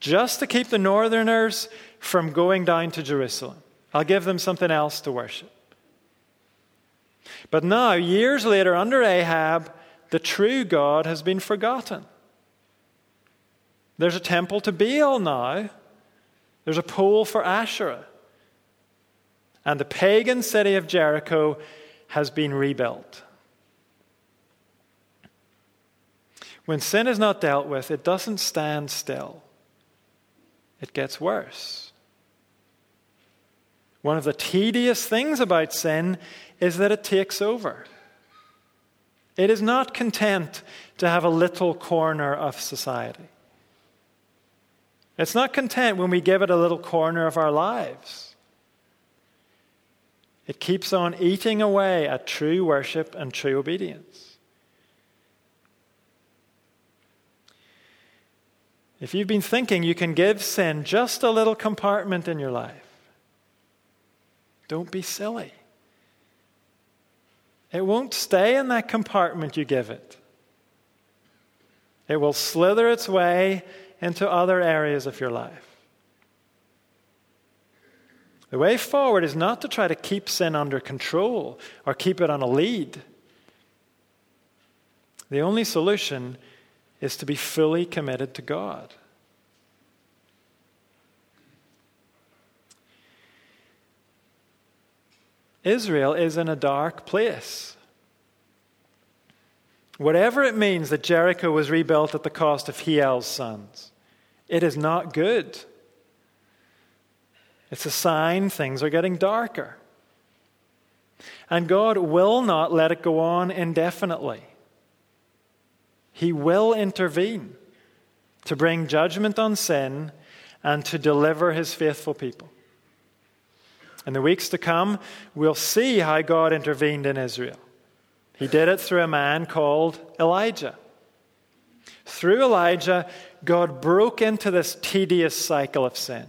Just 0.00 0.40
to 0.40 0.46
keep 0.46 0.68
the 0.68 0.76
northerners 0.76 1.70
from 2.00 2.32
going 2.32 2.66
down 2.66 2.90
to 2.90 3.02
Jerusalem. 3.02 3.56
I'll 3.94 4.04
give 4.04 4.26
them 4.26 4.38
something 4.38 4.70
else 4.70 5.00
to 5.00 5.10
worship. 5.10 5.50
But 7.50 7.64
now, 7.64 7.92
years 7.92 8.44
later, 8.44 8.76
under 8.76 9.02
Ahab, 9.02 9.72
the 10.10 10.18
true 10.18 10.66
God 10.66 11.06
has 11.06 11.22
been 11.22 11.40
forgotten. 11.40 12.04
There's 13.96 14.16
a 14.16 14.20
temple 14.20 14.60
to 14.60 14.72
Baal 14.72 15.18
now, 15.18 15.70
there's 16.66 16.76
a 16.76 16.82
pole 16.82 17.24
for 17.24 17.42
Asherah. 17.42 18.04
And 19.64 19.80
the 19.80 19.84
pagan 19.84 20.42
city 20.42 20.74
of 20.74 20.86
Jericho 20.86 21.58
has 22.08 22.30
been 22.30 22.52
rebuilt. 22.52 23.22
When 26.66 26.80
sin 26.80 27.06
is 27.06 27.18
not 27.18 27.40
dealt 27.40 27.66
with, 27.66 27.90
it 27.90 28.04
doesn't 28.04 28.38
stand 28.38 28.90
still, 28.90 29.42
it 30.80 30.92
gets 30.92 31.20
worse. 31.20 31.92
One 34.02 34.18
of 34.18 34.24
the 34.24 34.34
tedious 34.34 35.06
things 35.06 35.40
about 35.40 35.72
sin 35.72 36.18
is 36.60 36.76
that 36.76 36.92
it 36.92 37.02
takes 37.02 37.40
over. 37.40 37.86
It 39.36 39.50
is 39.50 39.62
not 39.62 39.94
content 39.94 40.62
to 40.98 41.08
have 41.08 41.24
a 41.24 41.28
little 41.30 41.74
corner 41.74 42.34
of 42.34 42.60
society. 42.60 43.28
It's 45.16 45.34
not 45.34 45.52
content 45.52 45.96
when 45.96 46.10
we 46.10 46.20
give 46.20 46.42
it 46.42 46.50
a 46.50 46.56
little 46.56 46.78
corner 46.78 47.26
of 47.26 47.36
our 47.36 47.50
lives. 47.50 48.23
It 50.46 50.60
keeps 50.60 50.92
on 50.92 51.14
eating 51.14 51.62
away 51.62 52.06
at 52.06 52.26
true 52.26 52.64
worship 52.64 53.14
and 53.14 53.32
true 53.32 53.58
obedience. 53.58 54.36
If 59.00 59.14
you've 59.14 59.28
been 59.28 59.40
thinking 59.40 59.82
you 59.82 59.94
can 59.94 60.14
give 60.14 60.42
sin 60.42 60.84
just 60.84 61.22
a 61.22 61.30
little 61.30 61.54
compartment 61.54 62.28
in 62.28 62.38
your 62.38 62.50
life, 62.50 62.86
don't 64.68 64.90
be 64.90 65.02
silly. 65.02 65.52
It 67.72 67.84
won't 67.84 68.14
stay 68.14 68.56
in 68.56 68.68
that 68.68 68.88
compartment 68.88 69.56
you 69.56 69.64
give 69.64 69.90
it. 69.90 70.16
It 72.08 72.16
will 72.16 72.32
slither 72.32 72.88
its 72.88 73.08
way 73.08 73.64
into 74.00 74.30
other 74.30 74.60
areas 74.60 75.06
of 75.06 75.20
your 75.20 75.30
life. 75.30 75.73
The 78.54 78.60
way 78.60 78.76
forward 78.76 79.24
is 79.24 79.34
not 79.34 79.62
to 79.62 79.68
try 79.68 79.88
to 79.88 79.96
keep 79.96 80.28
sin 80.28 80.54
under 80.54 80.78
control 80.78 81.58
or 81.84 81.92
keep 81.92 82.20
it 82.20 82.30
on 82.30 82.40
a 82.40 82.46
lead. 82.46 83.02
The 85.28 85.40
only 85.40 85.64
solution 85.64 86.38
is 87.00 87.16
to 87.16 87.26
be 87.26 87.34
fully 87.34 87.84
committed 87.84 88.32
to 88.34 88.42
God. 88.42 88.94
Israel 95.64 96.14
is 96.14 96.36
in 96.36 96.48
a 96.48 96.54
dark 96.54 97.04
place. 97.04 97.76
Whatever 99.98 100.44
it 100.44 100.56
means 100.56 100.90
that 100.90 101.02
Jericho 101.02 101.50
was 101.50 101.72
rebuilt 101.72 102.14
at 102.14 102.22
the 102.22 102.30
cost 102.30 102.68
of 102.68 102.78
Hiel's 102.78 103.26
sons, 103.26 103.90
it 104.46 104.62
is 104.62 104.76
not 104.76 105.12
good. 105.12 105.58
It's 107.74 107.86
a 107.86 107.90
sign 107.90 108.50
things 108.50 108.84
are 108.84 108.88
getting 108.88 109.16
darker. 109.16 109.76
And 111.50 111.66
God 111.66 111.98
will 111.98 112.40
not 112.40 112.72
let 112.72 112.92
it 112.92 113.02
go 113.02 113.18
on 113.18 113.50
indefinitely. 113.50 114.44
He 116.12 116.32
will 116.32 116.72
intervene 116.72 117.56
to 118.44 118.54
bring 118.54 118.86
judgment 118.86 119.40
on 119.40 119.56
sin 119.56 120.12
and 120.62 120.84
to 120.84 121.00
deliver 121.00 121.52
his 121.52 121.74
faithful 121.74 122.14
people. 122.14 122.48
In 124.06 124.12
the 124.12 124.22
weeks 124.22 124.48
to 124.50 124.56
come, 124.58 125.00
we'll 125.34 125.56
see 125.56 125.98
how 125.98 126.22
God 126.22 126.52
intervened 126.52 127.06
in 127.06 127.16
Israel. 127.16 127.58
He 128.36 128.46
did 128.46 128.68
it 128.68 128.78
through 128.78 129.02
a 129.02 129.08
man 129.08 129.46
called 129.46 129.98
Elijah. 130.20 130.76
Through 132.04 132.44
Elijah, 132.44 133.10
God 133.44 133.80
broke 133.80 134.22
into 134.22 134.52
this 134.52 134.78
tedious 134.80 135.34
cycle 135.34 135.84
of 135.84 135.98
sin. 135.98 136.26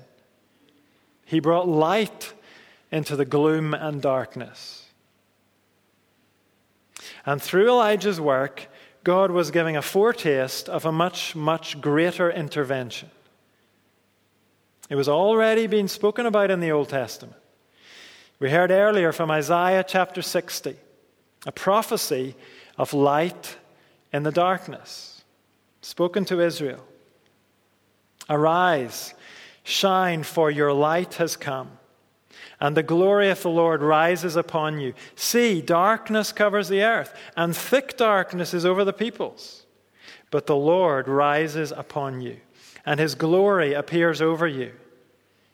He 1.26 1.40
brought 1.40 1.68
light 1.68 2.34
into 2.92 3.16
the 3.16 3.26
gloom 3.26 3.74
and 3.74 4.02
darkness. 4.02 4.86
And 7.26 7.42
through 7.42 7.68
Elijah's 7.68 8.22
work, 8.22 8.68
God 9.04 9.32
was 9.32 9.52
giving 9.52 9.76
a 9.76 9.82
foretaste 9.82 10.70
of 10.70 10.86
a 10.86 10.92
much, 10.92 11.36
much 11.36 11.82
greater 11.82 12.32
intervention. 12.32 13.10
It 14.90 14.96
was 14.96 15.10
already 15.10 15.68
being 15.68 15.88
spoken 15.88 16.26
about 16.26 16.52
in 16.52 16.60
the 16.60 16.72
Old 16.72 16.90
Testament. 16.90 17.36
We 18.40 18.52
heard 18.52 18.70
earlier 18.70 19.12
from 19.12 19.32
Isaiah 19.32 19.84
chapter 19.88 20.22
60, 20.22 20.76
a 21.48 21.52
prophecy 21.52 22.36
of 22.78 22.94
light 22.94 23.58
in 24.14 24.24
the 24.24 24.32
darkness, 24.32 25.24
spoken 25.82 26.26
to 26.26 26.42
Israel. 26.42 26.86
Arise, 28.30 29.14
shine, 29.66 30.24
for 30.24 30.50
your 30.50 30.72
light 30.72 31.16
has 31.16 31.36
come, 31.36 31.72
and 32.62 32.78
the 32.78 32.84
glory 32.84 33.30
of 33.30 33.42
the 33.42 33.50
Lord 33.50 33.82
rises 33.82 34.38
upon 34.38 34.80
you. 34.80 34.94
See, 35.16 35.60
darkness 35.60 36.32
covers 36.32 36.70
the 36.70 36.84
earth, 36.84 37.14
and 37.36 37.54
thick 37.54 37.98
darkness 37.98 38.54
is 38.54 38.66
over 38.66 38.86
the 38.86 38.94
peoples. 38.94 39.66
But 40.32 40.46
the 40.46 40.56
Lord 40.56 41.08
rises 41.08 41.72
upon 41.72 42.22
you, 42.22 42.38
and 42.86 43.00
his 43.00 43.16
glory 43.16 43.74
appears 43.74 44.22
over 44.22 44.48
you. 44.48 44.72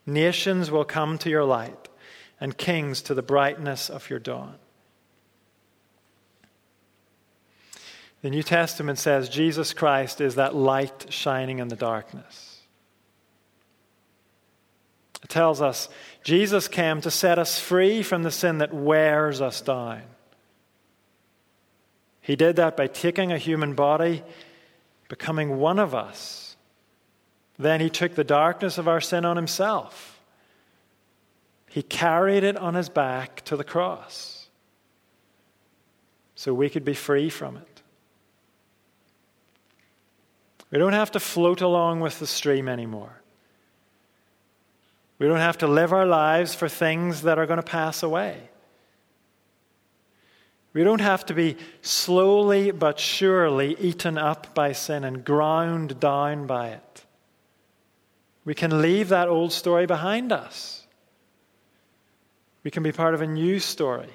Nations 0.05 0.69
will 0.69 0.85
come 0.85 1.17
to 1.19 1.29
your 1.29 1.45
light 1.45 1.87
and 2.39 2.57
kings 2.57 3.01
to 3.03 3.13
the 3.13 3.21
brightness 3.21 3.89
of 3.89 4.09
your 4.09 4.19
dawn. 4.19 4.55
The 8.21 8.29
New 8.29 8.43
Testament 8.43 8.99
says 8.99 9.29
Jesus 9.29 9.73
Christ 9.73 10.19
is 10.19 10.35
that 10.35 10.53
light 10.53 11.07
shining 11.09 11.59
in 11.59 11.69
the 11.69 11.75
darkness. 11.77 12.50
It 15.23 15.29
tells 15.29 15.61
us 15.61 15.89
Jesus 16.23 16.67
came 16.67 17.01
to 17.01 17.11
set 17.11 17.37
us 17.37 17.59
free 17.59 18.03
from 18.03 18.23
the 18.23 18.31
sin 18.31 18.59
that 18.59 18.73
wears 18.73 19.41
us 19.41 19.61
down. 19.61 20.03
He 22.21 22.35
did 22.35 22.55
that 22.57 22.77
by 22.77 22.87
taking 22.87 23.31
a 23.31 23.37
human 23.37 23.73
body, 23.73 24.23
becoming 25.09 25.57
one 25.57 25.79
of 25.79 25.95
us. 25.95 26.55
Then 27.57 27.81
he 27.81 27.89
took 27.89 28.15
the 28.15 28.23
darkness 28.23 28.77
of 28.77 28.87
our 28.87 29.01
sin 29.01 29.25
on 29.25 29.35
himself. 29.35 30.19
He 31.69 31.81
carried 31.81 32.43
it 32.43 32.57
on 32.57 32.73
his 32.73 32.89
back 32.89 33.43
to 33.45 33.55
the 33.55 33.63
cross 33.63 34.49
so 36.35 36.53
we 36.53 36.69
could 36.69 36.83
be 36.83 36.93
free 36.93 37.29
from 37.29 37.57
it. 37.57 37.81
We 40.71 40.79
don't 40.79 40.93
have 40.93 41.11
to 41.11 41.19
float 41.19 41.61
along 41.61 41.99
with 41.99 42.19
the 42.19 42.27
stream 42.27 42.67
anymore. 42.67 43.20
We 45.21 45.27
don't 45.27 45.37
have 45.37 45.59
to 45.59 45.67
live 45.67 45.93
our 45.93 46.07
lives 46.07 46.55
for 46.55 46.67
things 46.67 47.21
that 47.21 47.37
are 47.37 47.45
going 47.45 47.59
to 47.59 47.63
pass 47.63 48.01
away. 48.01 48.41
We 50.73 50.83
don't 50.83 50.99
have 50.99 51.27
to 51.27 51.35
be 51.35 51.57
slowly 51.83 52.71
but 52.71 52.99
surely 52.99 53.75
eaten 53.79 54.17
up 54.17 54.55
by 54.55 54.71
sin 54.71 55.03
and 55.03 55.23
ground 55.23 55.99
down 55.99 56.47
by 56.47 56.69
it. 56.69 57.05
We 58.45 58.55
can 58.55 58.81
leave 58.81 59.09
that 59.09 59.27
old 59.27 59.53
story 59.53 59.85
behind 59.85 60.31
us. 60.31 60.87
We 62.63 62.71
can 62.71 62.81
be 62.81 62.91
part 62.91 63.13
of 63.13 63.21
a 63.21 63.27
new 63.27 63.59
story. 63.59 64.09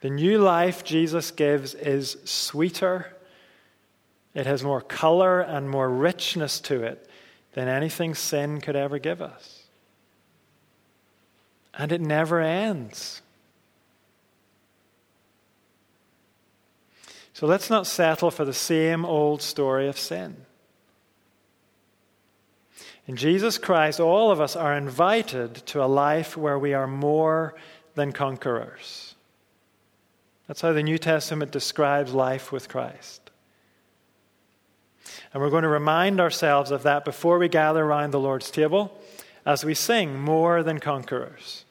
The 0.00 0.10
new 0.10 0.38
life 0.38 0.82
Jesus 0.82 1.30
gives 1.30 1.74
is 1.74 2.16
sweeter, 2.24 3.14
it 4.34 4.46
has 4.46 4.64
more 4.64 4.80
color 4.80 5.40
and 5.40 5.70
more 5.70 5.88
richness 5.88 6.58
to 6.62 6.82
it 6.82 7.08
than 7.54 7.68
anything 7.68 8.14
sin 8.14 8.60
could 8.60 8.76
ever 8.76 8.98
give 8.98 9.22
us. 9.22 9.62
And 11.72 11.90
it 11.90 12.00
never 12.00 12.40
ends. 12.40 13.22
So 17.32 17.46
let's 17.46 17.70
not 17.70 17.86
settle 17.86 18.30
for 18.30 18.44
the 18.44 18.52
same 18.52 19.04
old 19.04 19.42
story 19.42 19.88
of 19.88 19.98
sin. 19.98 20.36
In 23.06 23.16
Jesus 23.16 23.58
Christ, 23.58 24.00
all 24.00 24.30
of 24.30 24.40
us 24.40 24.56
are 24.56 24.76
invited 24.76 25.54
to 25.66 25.82
a 25.82 25.86
life 25.86 26.36
where 26.36 26.58
we 26.58 26.74
are 26.74 26.86
more 26.86 27.54
than 27.96 28.12
conquerors. 28.12 29.14
That's 30.46 30.60
how 30.60 30.72
the 30.72 30.82
New 30.82 30.98
Testament 30.98 31.50
describes 31.50 32.14
life 32.14 32.50
with 32.52 32.68
Christ. 32.68 33.23
And 35.34 35.42
we're 35.42 35.50
going 35.50 35.64
to 35.64 35.68
remind 35.68 36.20
ourselves 36.20 36.70
of 36.70 36.84
that 36.84 37.04
before 37.04 37.38
we 37.38 37.48
gather 37.48 37.84
around 37.84 38.12
the 38.12 38.20
Lord's 38.20 38.52
table 38.52 38.96
as 39.44 39.64
we 39.64 39.74
sing 39.74 40.20
More 40.20 40.62
Than 40.62 40.78
Conquerors. 40.78 41.63